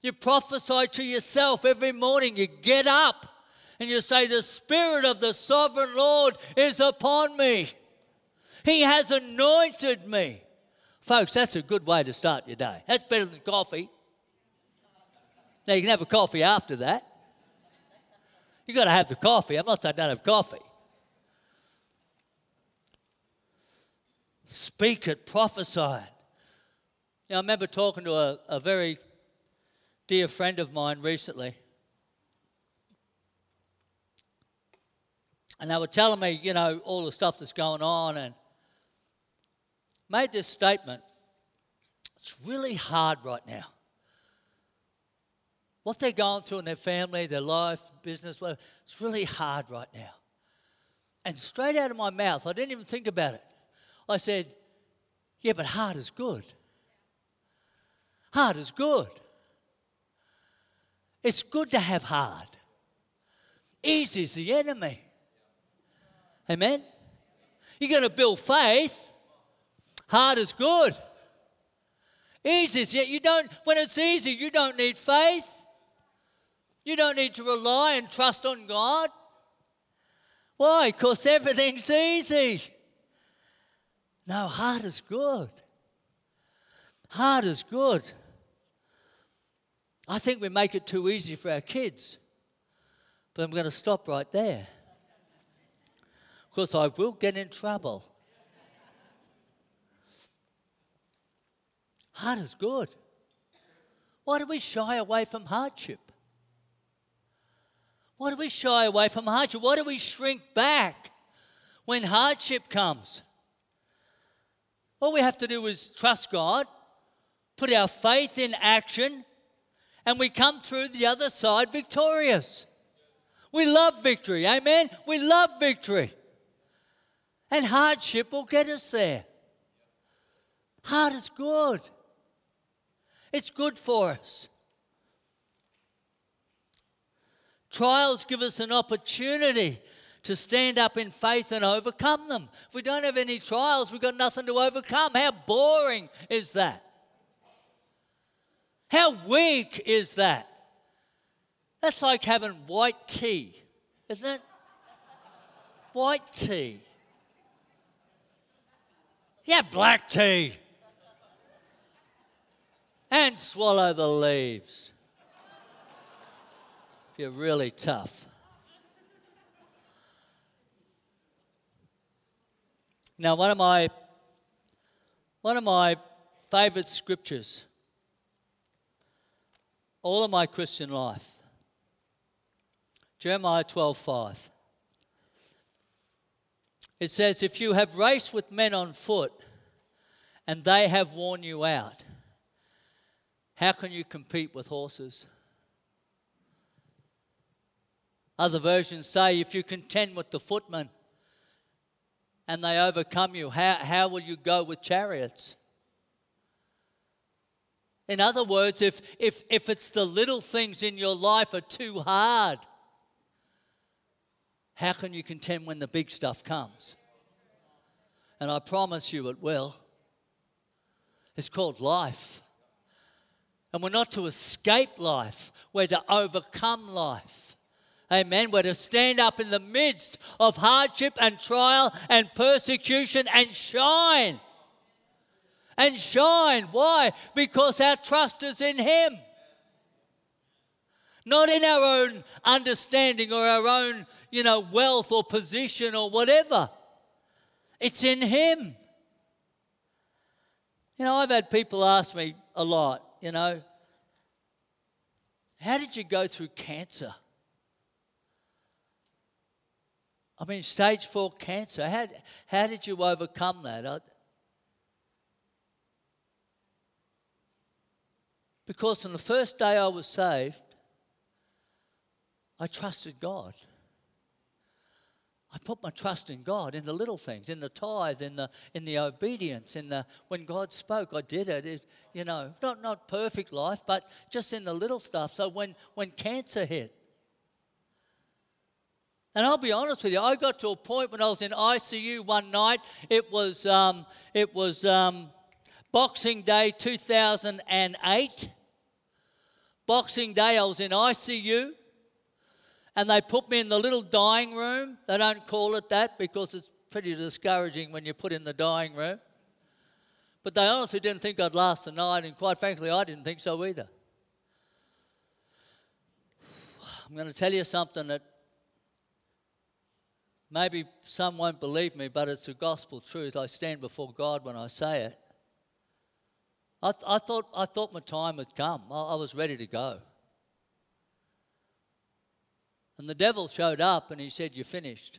You 0.00 0.14
prophesy 0.14 0.86
to 0.92 1.04
yourself 1.04 1.66
every 1.66 1.92
morning, 1.92 2.38
you 2.38 2.46
get 2.46 2.86
up 2.86 3.26
and 3.78 3.90
you 3.90 4.00
say, 4.00 4.26
The 4.26 4.40
Spirit 4.40 5.04
of 5.04 5.20
the 5.20 5.34
sovereign 5.34 5.94
Lord 5.94 6.38
is 6.56 6.80
upon 6.80 7.36
me. 7.36 7.68
He 8.64 8.82
has 8.82 9.10
anointed 9.10 10.06
me. 10.06 10.42
Folks, 11.00 11.34
that's 11.34 11.56
a 11.56 11.62
good 11.62 11.84
way 11.84 12.02
to 12.04 12.12
start 12.12 12.46
your 12.46 12.56
day. 12.56 12.82
That's 12.86 13.02
better 13.04 13.24
than 13.24 13.40
coffee. 13.40 13.88
Now, 15.66 15.74
you 15.74 15.80
can 15.80 15.90
have 15.90 16.02
a 16.02 16.06
coffee 16.06 16.42
after 16.42 16.76
that. 16.76 17.06
You've 18.66 18.76
got 18.76 18.84
to 18.84 18.90
have 18.90 19.08
the 19.08 19.16
coffee. 19.16 19.56
I'm 19.56 19.66
not 19.66 19.82
saying 19.82 19.94
don't 19.96 20.08
have 20.08 20.22
coffee. 20.22 20.58
Speak 24.44 25.08
it, 25.08 25.26
prophesy 25.26 25.80
it. 25.80 26.12
Know, 27.30 27.38
I 27.38 27.40
remember 27.40 27.66
talking 27.66 28.04
to 28.04 28.12
a, 28.12 28.38
a 28.48 28.60
very 28.60 28.98
dear 30.06 30.28
friend 30.28 30.58
of 30.58 30.72
mine 30.72 31.00
recently. 31.00 31.54
And 35.58 35.70
they 35.70 35.78
were 35.78 35.86
telling 35.86 36.20
me, 36.20 36.38
you 36.42 36.52
know, 36.52 36.80
all 36.84 37.04
the 37.06 37.12
stuff 37.12 37.38
that's 37.38 37.52
going 37.52 37.82
on 37.82 38.16
and 38.16 38.34
made 40.12 40.30
this 40.30 40.46
statement. 40.46 41.02
It's 42.16 42.36
really 42.46 42.74
hard 42.74 43.24
right 43.24 43.44
now. 43.48 43.64
What 45.82 45.98
they're 45.98 46.12
going 46.12 46.44
through 46.44 46.60
in 46.60 46.64
their 46.64 46.76
family, 46.76 47.26
their 47.26 47.40
life, 47.40 47.80
business, 48.02 48.40
it's 48.84 49.00
really 49.00 49.24
hard 49.24 49.70
right 49.70 49.88
now. 49.92 50.10
And 51.24 51.36
straight 51.36 51.76
out 51.76 51.90
of 51.90 51.96
my 51.96 52.10
mouth, 52.10 52.46
I 52.46 52.52
didn't 52.52 52.72
even 52.72 52.84
think 52.84 53.06
about 53.06 53.34
it. 53.34 53.42
I 54.08 54.18
said, 54.18 54.48
Yeah, 55.40 55.54
but 55.54 55.66
hard 55.66 55.96
is 55.96 56.10
good. 56.10 56.44
Hard 58.32 58.56
is 58.56 58.70
good. 58.70 59.08
It's 61.22 61.42
good 61.42 61.70
to 61.70 61.78
have 61.78 62.02
hard. 62.02 62.48
Easy 63.82 64.22
is 64.22 64.34
the 64.34 64.52
enemy. 64.52 65.00
Amen? 66.50 66.82
You're 67.78 67.90
going 67.90 68.02
to 68.02 68.10
build 68.10 68.38
faith. 68.38 69.11
Hard 70.12 70.36
is 70.36 70.52
good. 70.52 70.94
Easy 72.44 72.82
is 72.82 72.92
yet 72.92 73.08
you 73.08 73.18
don't, 73.18 73.50
when 73.64 73.78
it's 73.78 73.96
easy, 73.96 74.32
you 74.32 74.50
don't 74.50 74.76
need 74.76 74.98
faith. 74.98 75.64
You 76.84 76.96
don't 76.96 77.16
need 77.16 77.32
to 77.36 77.44
rely 77.44 77.94
and 77.94 78.10
trust 78.10 78.44
on 78.44 78.66
God. 78.66 79.08
Why? 80.58 80.90
Because 80.90 81.24
everything's 81.24 81.88
easy. 81.88 82.62
No, 84.26 84.48
hard 84.48 84.84
is 84.84 85.00
good. 85.00 85.48
Hard 87.08 87.46
is 87.46 87.62
good. 87.62 88.02
I 90.06 90.18
think 90.18 90.42
we 90.42 90.50
make 90.50 90.74
it 90.74 90.86
too 90.86 91.08
easy 91.08 91.36
for 91.36 91.50
our 91.50 91.62
kids. 91.62 92.18
But 93.32 93.44
I'm 93.44 93.50
going 93.50 93.64
to 93.64 93.70
stop 93.70 94.06
right 94.08 94.30
there 94.30 94.66
because 96.50 96.74
I 96.74 96.88
will 96.88 97.12
get 97.12 97.38
in 97.38 97.48
trouble. 97.48 98.11
Hard 102.12 102.38
is 102.38 102.54
good. 102.54 102.88
Why 104.24 104.38
do 104.38 104.46
we 104.46 104.58
shy 104.58 104.96
away 104.96 105.24
from 105.24 105.44
hardship? 105.46 105.98
Why 108.16 108.30
do 108.30 108.36
we 108.36 108.48
shy 108.48 108.84
away 108.84 109.08
from 109.08 109.24
hardship? 109.24 109.62
Why 109.62 109.76
do 109.76 109.84
we 109.84 109.98
shrink 109.98 110.42
back 110.54 111.10
when 111.84 112.04
hardship 112.04 112.68
comes? 112.68 113.22
All 115.00 115.12
we 115.12 115.20
have 115.20 115.38
to 115.38 115.48
do 115.48 115.66
is 115.66 115.90
trust 115.90 116.30
God, 116.30 116.66
put 117.56 117.72
our 117.72 117.88
faith 117.88 118.38
in 118.38 118.54
action, 118.60 119.24
and 120.06 120.18
we 120.18 120.28
come 120.28 120.60
through 120.60 120.88
the 120.88 121.06
other 121.06 121.28
side 121.28 121.72
victorious. 121.72 122.66
We 123.52 123.66
love 123.66 124.02
victory, 124.02 124.46
amen? 124.46 124.90
We 125.06 125.18
love 125.18 125.50
victory. 125.58 126.12
And 127.50 127.64
hardship 127.64 128.32
will 128.32 128.44
get 128.44 128.68
us 128.68 128.90
there. 128.92 129.24
Hard 130.84 131.12
is 131.12 131.28
good. 131.28 131.80
It's 133.32 133.50
good 133.50 133.78
for 133.78 134.10
us. 134.10 134.48
Trials 137.70 138.24
give 138.24 138.42
us 138.42 138.60
an 138.60 138.70
opportunity 138.70 139.80
to 140.24 140.36
stand 140.36 140.78
up 140.78 140.96
in 140.96 141.10
faith 141.10 141.50
and 141.52 141.64
overcome 141.64 142.28
them. 142.28 142.48
If 142.68 142.74
we 142.74 142.82
don't 142.82 143.04
have 143.04 143.16
any 143.16 143.38
trials, 143.38 143.90
we've 143.90 144.00
got 144.00 144.16
nothing 144.16 144.46
to 144.46 144.58
overcome. 144.58 145.12
How 145.14 145.32
boring 145.32 146.08
is 146.28 146.52
that? 146.52 146.84
How 148.88 149.12
weak 149.26 149.82
is 149.86 150.16
that? 150.16 150.48
That's 151.80 152.02
like 152.02 152.24
having 152.24 152.52
white 152.66 153.08
tea, 153.08 153.56
isn't 154.08 154.28
it? 154.28 154.40
White 155.94 156.30
tea. 156.30 156.78
Yeah, 159.44 159.62
black 159.62 160.06
tea. 160.06 160.52
And 163.12 163.38
swallow 163.38 163.92
the 163.92 164.08
leaves. 164.08 164.90
If 167.12 167.18
you're 167.18 167.30
really 167.30 167.70
tough. 167.70 168.24
Now, 173.18 173.34
one 173.34 173.50
of 173.50 173.58
my 173.58 173.90
one 175.42 175.58
of 175.58 175.62
my 175.62 175.96
favorite 176.50 176.88
scriptures 176.88 177.66
all 180.02 180.24
of 180.24 180.30
my 180.30 180.46
Christian 180.46 180.90
life. 180.90 181.28
Jeremiah 183.18 183.64
12 183.64 183.98
5. 183.98 184.50
It 186.98 187.10
says, 187.10 187.42
If 187.42 187.60
you 187.60 187.74
have 187.74 187.96
raced 187.96 188.32
with 188.32 188.50
men 188.50 188.72
on 188.72 188.94
foot 188.94 189.32
and 190.46 190.64
they 190.64 190.88
have 190.88 191.12
worn 191.12 191.42
you 191.42 191.64
out, 191.64 192.02
how 193.62 193.70
can 193.70 193.92
you 193.92 194.02
compete 194.02 194.52
with 194.52 194.66
horses? 194.66 195.28
Other 198.36 198.58
versions 198.58 199.08
say, 199.08 199.38
If 199.38 199.54
you 199.54 199.62
contend 199.62 200.16
with 200.16 200.32
the 200.32 200.40
footmen 200.40 200.88
and 202.48 202.64
they 202.64 202.80
overcome 202.80 203.36
you, 203.36 203.50
how, 203.50 203.76
how 203.76 204.08
will 204.08 204.18
you 204.20 204.36
go 204.36 204.64
with 204.64 204.82
chariots? 204.82 205.54
In 208.08 208.20
other 208.20 208.42
words, 208.42 208.82
if, 208.82 209.00
if, 209.20 209.44
if 209.48 209.68
it's 209.68 209.92
the 209.92 210.04
little 210.04 210.40
things 210.40 210.82
in 210.82 210.98
your 210.98 211.14
life 211.14 211.54
are 211.54 211.60
too 211.60 212.00
hard, 212.00 212.58
how 214.74 214.92
can 214.92 215.14
you 215.14 215.22
contend 215.22 215.66
when 215.66 215.78
the 215.78 215.86
big 215.86 216.10
stuff 216.10 216.42
comes? 216.42 216.96
And 218.40 218.50
I 218.50 218.58
promise 218.58 219.12
you 219.12 219.28
it 219.28 219.40
will. 219.40 219.76
It's 221.36 221.48
called 221.48 221.80
life. 221.80 222.42
And 223.72 223.82
we're 223.82 223.90
not 223.90 224.12
to 224.12 224.26
escape 224.26 224.98
life, 224.98 225.52
we're 225.72 225.86
to 225.86 226.02
overcome 226.08 226.88
life. 226.90 227.56
Amen. 228.12 228.50
We're 228.50 228.62
to 228.62 228.74
stand 228.74 229.20
up 229.20 229.40
in 229.40 229.48
the 229.48 229.58
midst 229.58 230.18
of 230.38 230.56
hardship 230.56 231.14
and 231.18 231.40
trial 231.40 231.94
and 232.10 232.28
persecution 232.34 233.26
and 233.34 233.48
shine 233.54 234.38
and 235.78 235.98
shine. 235.98 236.64
Why? 236.64 237.12
Because 237.34 237.80
our 237.80 237.96
trust 237.96 238.42
is 238.42 238.60
in 238.60 238.78
Him. 238.78 239.18
Not 241.24 241.48
in 241.48 241.62
our 241.62 242.02
own 242.02 242.24
understanding 242.44 243.32
or 243.32 243.44
our 243.46 243.66
own, 243.66 244.06
you 244.30 244.42
know, 244.42 244.60
wealth 244.60 245.12
or 245.12 245.22
position 245.22 245.94
or 245.94 246.10
whatever. 246.10 246.68
It's 247.80 248.04
in 248.04 248.20
Him. 248.20 248.74
You 250.98 251.04
know, 251.04 251.14
I've 251.14 251.30
had 251.30 251.50
people 251.50 251.84
ask 251.84 252.14
me 252.14 252.34
a 252.54 252.64
lot, 252.64 253.02
you 253.22 253.32
know, 253.32 253.62
how 255.60 255.78
did 255.78 255.96
you 255.96 256.04
go 256.04 256.26
through 256.26 256.48
cancer? 256.48 257.14
I 260.38 260.44
mean, 260.44 260.62
stage 260.62 261.06
four 261.06 261.30
cancer. 261.30 261.88
How, 261.88 262.08
how 262.48 262.66
did 262.66 262.86
you 262.86 262.96
overcome 263.02 263.62
that? 263.62 263.86
I, 263.86 263.98
Because 268.66 269.04
on 269.04 269.12
the 269.12 269.18
first 269.18 269.58
day 269.58 269.76
I 269.76 269.88
was 269.88 270.06
saved, 270.06 270.62
I 272.58 272.66
trusted 272.66 273.20
God. 273.20 273.54
I 275.54 275.58
put 275.62 275.82
my 275.82 275.90
trust 275.90 276.30
in 276.30 276.42
God, 276.42 276.74
in 276.74 276.84
the 276.84 276.94
little 276.94 277.18
things, 277.18 277.50
in 277.50 277.60
the 277.60 277.68
tithe, 277.68 278.22
in 278.22 278.36
the 278.36 278.48
in 278.72 278.86
the 278.86 278.98
obedience, 278.98 279.76
in 279.76 279.90
the 279.90 280.06
when 280.28 280.46
God 280.46 280.72
spoke, 280.72 281.10
I 281.14 281.20
did 281.20 281.48
it. 281.48 281.66
it 281.66 281.86
you 282.14 282.24
know, 282.24 282.54
not 282.62 282.82
not 282.82 283.06
perfect 283.06 283.52
life, 283.52 283.80
but 283.86 284.08
just 284.30 284.54
in 284.54 284.64
the 284.64 284.72
little 284.72 284.98
stuff. 284.98 285.32
So 285.32 285.50
when 285.50 285.74
when 285.94 286.10
cancer 286.10 286.64
hit, 286.64 286.94
and 289.34 289.44
I'll 289.44 289.58
be 289.58 289.72
honest 289.72 290.02
with 290.02 290.14
you, 290.14 290.20
I 290.20 290.36
got 290.36 290.58
to 290.60 290.68
a 290.70 290.76
point 290.76 291.12
when 291.12 291.20
I 291.20 291.28
was 291.28 291.42
in 291.42 291.50
ICU 291.50 292.24
one 292.24 292.50
night. 292.50 292.80
It 293.10 293.30
was 293.30 293.66
um, 293.66 294.06
it 294.32 294.54
was 294.54 294.86
um, 294.86 295.28
Boxing 295.92 296.40
Day 296.40 296.72
2008. 296.78 298.48
Boxing 299.86 300.32
Day, 300.32 300.56
I 300.56 300.64
was 300.64 300.80
in 300.80 300.92
ICU 300.92 301.72
and 302.94 303.08
they 303.08 303.20
put 303.20 303.48
me 303.48 303.60
in 303.60 303.68
the 303.68 303.78
little 303.78 304.02
dying 304.02 304.54
room. 304.54 304.98
They 305.06 305.18
don't 305.18 305.46
call 305.46 305.76
it 305.76 305.88
that 305.88 306.18
because 306.18 306.54
it's 306.54 306.70
pretty 306.90 307.14
discouraging 307.14 307.90
when 307.90 308.04
you're 308.04 308.14
put 308.14 308.32
in 308.32 308.44
the 308.44 308.52
dying 308.52 308.94
room. 308.94 309.18
But 310.44 310.54
they 310.54 310.66
honestly 310.66 311.00
didn't 311.00 311.22
think 311.22 311.40
I'd 311.40 311.54
last 311.54 311.84
the 311.84 311.92
night, 311.92 312.24
and 312.24 312.36
quite 312.36 312.58
frankly, 312.58 312.90
I 312.90 313.04
didn't 313.04 313.24
think 313.24 313.40
so 313.40 313.64
either. 313.64 313.88
I'm 317.08 317.14
going 317.14 317.28
to 317.28 317.34
tell 317.34 317.52
you 317.52 317.64
something 317.64 318.08
that 318.08 318.22
maybe 320.50 320.84
some 321.04 321.38
won't 321.38 321.60
believe 321.60 321.94
me, 321.96 322.08
but 322.08 322.28
it's 322.28 322.48
a 322.48 322.54
gospel 322.54 323.00
truth. 323.00 323.36
I 323.36 323.46
stand 323.46 323.80
before 323.80 324.12
God 324.12 324.44
when 324.44 324.56
I 324.56 324.66
say 324.66 325.02
it. 325.02 325.18
I, 326.82 326.90
th- 326.90 327.04
I, 327.06 327.18
thought, 327.18 327.46
I 327.56 327.64
thought 327.64 327.92
my 327.92 328.00
time 328.00 328.38
had 328.38 328.54
come. 328.56 328.82
I, 328.90 329.02
I 329.02 329.14
was 329.14 329.34
ready 329.34 329.56
to 329.56 329.66
go. 329.66 329.98
And 333.02 333.08
the 333.08 333.16
devil 333.16 333.48
showed 333.48 333.80
up 333.80 334.12
and 334.12 334.20
he 334.20 334.30
said, 334.30 334.54
You're 334.54 334.64
finished. 334.64 335.18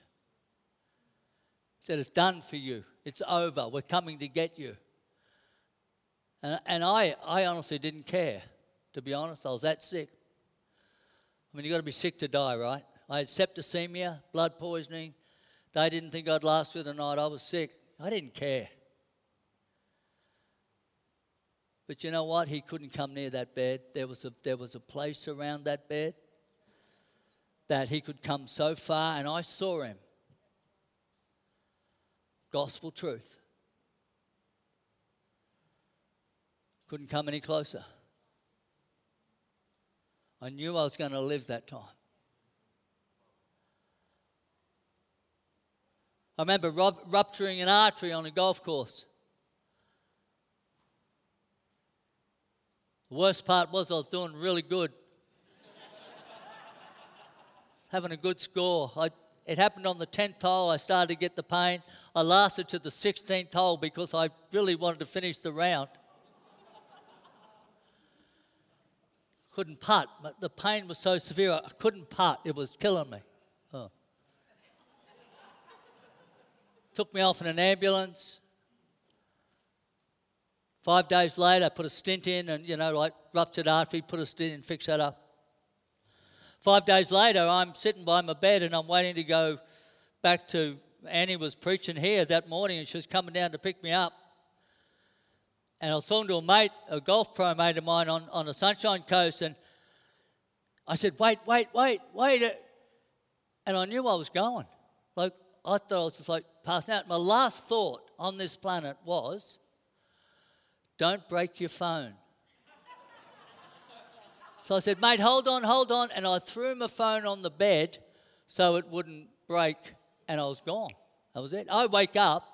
He 1.79 1.85
said, 1.85 1.99
It's 1.99 2.09
done 2.09 2.39
for 2.39 2.55
you. 2.55 2.85
It's 3.03 3.21
over. 3.27 3.67
We're 3.67 3.81
coming 3.81 4.19
to 4.19 4.29
get 4.29 4.57
you. 4.57 4.77
And, 6.41 6.61
and 6.65 6.81
I, 6.81 7.13
I 7.27 7.45
honestly 7.45 7.77
didn't 7.79 8.07
care, 8.07 8.41
to 8.93 9.01
be 9.01 9.13
honest. 9.13 9.45
I 9.45 9.49
was 9.49 9.63
that 9.63 9.83
sick. 9.83 10.07
I 10.13 11.57
mean, 11.57 11.65
you've 11.65 11.73
got 11.73 11.79
to 11.79 11.83
be 11.83 11.91
sick 11.91 12.17
to 12.19 12.29
die, 12.29 12.55
right? 12.55 12.83
I 13.09 13.17
had 13.17 13.27
septicemia, 13.27 14.21
blood 14.31 14.57
poisoning. 14.57 15.13
They 15.73 15.89
didn't 15.89 16.11
think 16.11 16.29
I'd 16.29 16.45
last 16.45 16.71
through 16.71 16.83
the 16.83 16.93
night. 16.93 17.19
I 17.19 17.27
was 17.27 17.41
sick. 17.41 17.73
I 17.99 18.09
didn't 18.09 18.33
care. 18.33 18.69
But 21.85 22.05
you 22.05 22.11
know 22.11 22.23
what? 22.23 22.47
He 22.47 22.61
couldn't 22.61 22.93
come 22.93 23.13
near 23.13 23.29
that 23.31 23.53
bed. 23.53 23.81
There 23.93 24.07
was 24.07 24.23
a, 24.23 24.31
there 24.41 24.55
was 24.55 24.73
a 24.73 24.79
place 24.79 25.27
around 25.27 25.65
that 25.65 25.89
bed 25.89 26.13
that 27.67 27.89
he 27.89 28.01
could 28.01 28.21
come 28.21 28.47
so 28.47 28.75
far, 28.75 29.17
and 29.17 29.27
I 29.27 29.41
saw 29.41 29.83
him. 29.83 29.97
Gospel 32.51 32.91
truth. 32.91 33.37
Couldn't 36.87 37.09
come 37.09 37.27
any 37.27 37.39
closer. 37.39 37.83
I 40.41 40.49
knew 40.49 40.77
I 40.77 40.83
was 40.83 40.97
going 40.97 41.11
to 41.11 41.21
live 41.21 41.47
that 41.47 41.65
time. 41.67 41.81
I 46.37 46.41
remember 46.41 46.69
rupturing 46.69 47.61
an 47.61 47.69
artery 47.69 48.11
on 48.11 48.25
a 48.25 48.31
golf 48.31 48.63
course. 48.63 49.05
The 53.09 53.15
worst 53.15 53.45
part 53.45 53.71
was 53.71 53.91
I 53.91 53.95
was 53.95 54.07
doing 54.07 54.33
really 54.33 54.63
good. 54.63 54.91
Having 57.93 58.11
a 58.11 58.17
good 58.17 58.39
score. 58.39 58.91
I, 58.97 59.09
it 59.45 59.59
happened 59.59 59.85
on 59.85 59.99
the 59.99 60.07
10th 60.07 60.41
hole. 60.41 60.71
I 60.71 60.77
started 60.77 61.09
to 61.09 61.15
get 61.15 61.35
the 61.35 61.43
pain. 61.43 61.83
I 62.15 62.23
lasted 62.23 62.67
to 62.69 62.79
the 62.79 62.89
16th 62.89 63.53
hole 63.53 63.77
because 63.77 64.15
I 64.15 64.29
really 64.51 64.73
wanted 64.73 64.99
to 65.01 65.05
finish 65.05 65.37
the 65.37 65.51
round. 65.51 65.89
couldn't 69.51 69.79
putt, 69.79 70.07
but 70.23 70.41
the 70.41 70.49
pain 70.49 70.87
was 70.87 70.97
so 70.97 71.19
severe 71.19 71.51
I 71.51 71.69
couldn't 71.77 72.09
putt. 72.09 72.39
It 72.43 72.55
was 72.55 72.75
killing 72.79 73.11
me. 73.11 73.19
Oh. 73.71 73.91
Took 76.95 77.13
me 77.13 77.21
off 77.21 77.41
in 77.41 77.45
an 77.45 77.59
ambulance. 77.59 78.39
Five 80.81 81.07
days 81.07 81.37
later, 81.37 81.65
I 81.65 81.69
put 81.69 81.85
a 81.85 81.89
stent 81.89 82.25
in 82.25 82.49
and, 82.49 82.67
you 82.67 82.75
know, 82.75 82.97
like 82.97 83.13
ruptured 83.35 83.67
artery, 83.67 84.01
put 84.01 84.19
a 84.19 84.25
stent 84.25 84.53
in, 84.53 84.61
fix 84.63 84.87
that 84.87 84.99
up. 84.99 85.22
Five 86.63 86.85
days 86.85 87.11
later, 87.11 87.45
I'm 87.45 87.75
sitting 87.75 88.05
by 88.05 88.21
my 88.21 88.31
bed 88.31 88.63
and 88.63 88.73
I'm 88.73 88.87
waiting 88.87 89.15
to 89.15 89.23
go 89.25 89.57
back 90.21 90.47
to. 90.49 90.77
Annie 91.05 91.35
was 91.35 91.55
preaching 91.55 91.97
here 91.97 92.23
that 92.23 92.47
morning 92.47 92.79
and 92.79 92.87
she 92.87 92.97
was 92.97 93.05
coming 93.05 93.33
down 93.33 93.51
to 93.51 93.59
pick 93.59 93.83
me 93.83 93.91
up. 93.91 94.13
And 95.81 95.91
I 95.91 95.95
was 95.95 96.05
talking 96.05 96.29
to 96.29 96.37
a 96.37 96.41
mate, 96.41 96.71
a 96.89 97.01
golf 97.01 97.35
pro 97.35 97.53
mate 97.53 97.75
of 97.77 97.83
mine 97.83 98.07
on, 98.07 98.23
on 98.31 98.45
the 98.45 98.53
Sunshine 98.53 99.01
Coast, 99.01 99.41
and 99.41 99.55
I 100.87 100.95
said, 100.95 101.19
Wait, 101.19 101.39
wait, 101.45 101.67
wait, 101.73 101.99
wait. 102.13 102.49
And 103.65 103.75
I 103.75 103.83
knew 103.83 104.07
I 104.07 104.15
was 104.15 104.29
going. 104.29 104.65
Like, 105.17 105.33
I 105.65 105.77
thought 105.79 105.91
I 105.91 106.03
was 106.05 106.15
just 106.15 106.29
like 106.29 106.45
passing 106.63 106.93
out. 106.93 107.09
My 107.09 107.17
last 107.17 107.67
thought 107.67 108.09
on 108.17 108.37
this 108.37 108.55
planet 108.55 108.95
was, 109.03 109.59
don't 110.97 111.27
break 111.27 111.59
your 111.59 111.67
phone. 111.67 112.13
So 114.63 114.77
I 114.77 114.79
said, 114.79 115.01
mate, 115.01 115.19
hold 115.19 115.49
on, 115.49 115.61
hold 115.61 115.91
on. 115.91 116.09
And 116.15 116.25
I 116.25 116.39
threw 116.39 116.73
my 116.73 116.87
phone 116.87 117.25
on 117.25 117.41
the 117.41 117.49
bed 117.49 117.97
so 118.47 118.77
it 118.77 118.87
wouldn't 118.87 119.27
break, 119.45 119.75
and 120.29 120.39
I 120.39 120.45
was 120.45 120.61
gone. 120.61 120.91
That 121.33 121.41
was 121.41 121.51
it. 121.51 121.67
I 121.69 121.85
wake 121.87 122.15
up 122.15 122.47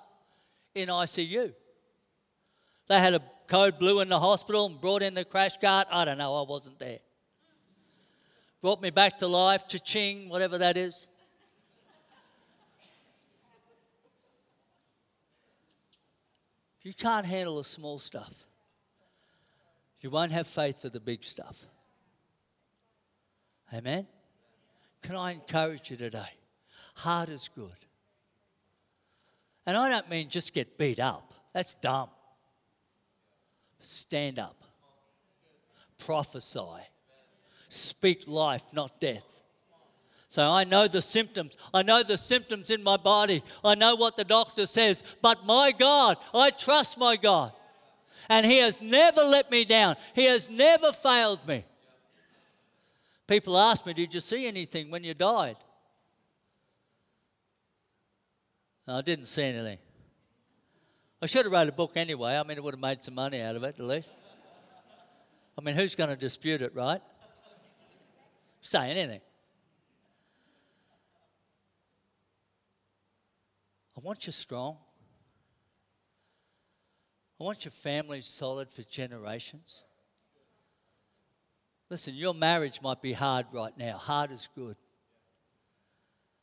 in 0.73 0.89
ICU. 0.89 1.53
They 2.87 2.99
had 2.99 3.13
a 3.13 3.21
code 3.47 3.77
blue 3.77 3.99
in 3.99 4.09
the 4.09 4.19
hospital 4.19 4.65
and 4.65 4.81
brought 4.81 5.03
in 5.03 5.13
the 5.13 5.23
crash 5.23 5.57
cart. 5.57 5.87
I 5.91 6.03
don't 6.03 6.17
know, 6.17 6.33
I 6.33 6.49
wasn't 6.49 6.79
there. 6.79 6.97
Brought 8.59 8.81
me 8.81 8.89
back 8.89 9.19
to 9.19 9.27
life, 9.27 9.67
cha-ching, 9.67 10.29
whatever 10.29 10.57
that 10.57 10.77
is. 10.77 11.05
You 16.81 16.95
can't 16.95 17.27
handle 17.27 17.57
the 17.57 17.63
small 17.63 17.99
stuff, 17.99 18.47
you 20.01 20.09
won't 20.09 20.31
have 20.31 20.47
faith 20.47 20.81
for 20.81 20.89
the 20.89 20.99
big 20.99 21.23
stuff. 21.23 21.67
Amen? 23.73 24.07
Can 25.01 25.15
I 25.15 25.31
encourage 25.31 25.91
you 25.91 25.97
today? 25.97 26.31
Hard 26.95 27.29
is 27.29 27.49
good. 27.55 27.71
And 29.65 29.77
I 29.77 29.89
don't 29.89 30.09
mean 30.09 30.29
just 30.29 30.53
get 30.53 30.77
beat 30.77 30.99
up, 30.99 31.33
that's 31.53 31.75
dumb. 31.75 32.09
Stand 33.81 34.39
up, 34.39 34.61
prophesy, 35.97 36.83
speak 37.69 38.23
life, 38.27 38.63
not 38.73 38.99
death. 38.99 39.41
So 40.27 40.43
I 40.43 40.63
know 40.63 40.87
the 40.87 41.01
symptoms. 41.01 41.57
I 41.73 41.81
know 41.81 42.03
the 42.03 42.17
symptoms 42.17 42.69
in 42.69 42.83
my 42.83 42.97
body. 42.97 43.43
I 43.65 43.73
know 43.73 43.95
what 43.95 44.15
the 44.15 44.23
doctor 44.23 44.67
says. 44.67 45.03
But 45.23 45.43
my 45.43 45.73
God, 45.77 46.17
I 46.35 46.51
trust 46.51 46.99
my 46.99 47.15
God. 47.15 47.51
And 48.29 48.45
He 48.45 48.59
has 48.59 48.79
never 48.79 49.21
let 49.21 49.49
me 49.49 49.65
down, 49.65 49.95
He 50.13 50.25
has 50.25 50.47
never 50.47 50.91
failed 50.91 51.47
me. 51.47 51.63
People 53.29 53.59
ask 53.59 53.85
me, 53.85 53.93
Did 53.93 54.11
you 54.11 54.19
see 54.19 54.47
anything 54.47 54.89
when 54.89 55.03
you 55.03 55.13
died? 55.13 55.55
I 58.87 59.01
didn't 59.01 59.25
see 59.27 59.43
anything. 59.43 59.77
I 61.21 61.27
should 61.27 61.45
have 61.45 61.51
wrote 61.51 61.69
a 61.69 61.71
book 61.71 61.91
anyway. 61.95 62.37
I 62.37 62.43
mean, 62.43 62.57
it 62.57 62.63
would 62.63 62.73
have 62.73 62.81
made 62.81 63.03
some 63.03 63.13
money 63.13 63.39
out 63.39 63.55
of 63.55 63.63
it 63.63 63.75
at 63.77 63.85
least. 63.85 64.09
I 65.55 65.61
mean, 65.61 65.75
who's 65.75 65.93
going 65.93 66.09
to 66.09 66.15
dispute 66.15 66.63
it, 66.63 66.73
right? 66.73 67.01
Say 68.61 68.89
anything. 68.89 69.21
I 73.95 73.99
want 74.01 74.25
you 74.25 74.31
strong. 74.31 74.77
I 77.39 77.43
want 77.43 77.63
your 77.63 77.73
family 77.73 78.21
solid 78.21 78.71
for 78.71 78.81
generations. 78.81 79.83
Listen, 81.89 82.13
your 82.13 82.33
marriage 82.33 82.81
might 82.81 83.01
be 83.01 83.13
hard 83.13 83.47
right 83.51 83.75
now. 83.77 83.97
Hard 83.97 84.31
is 84.31 84.47
good. 84.55 84.75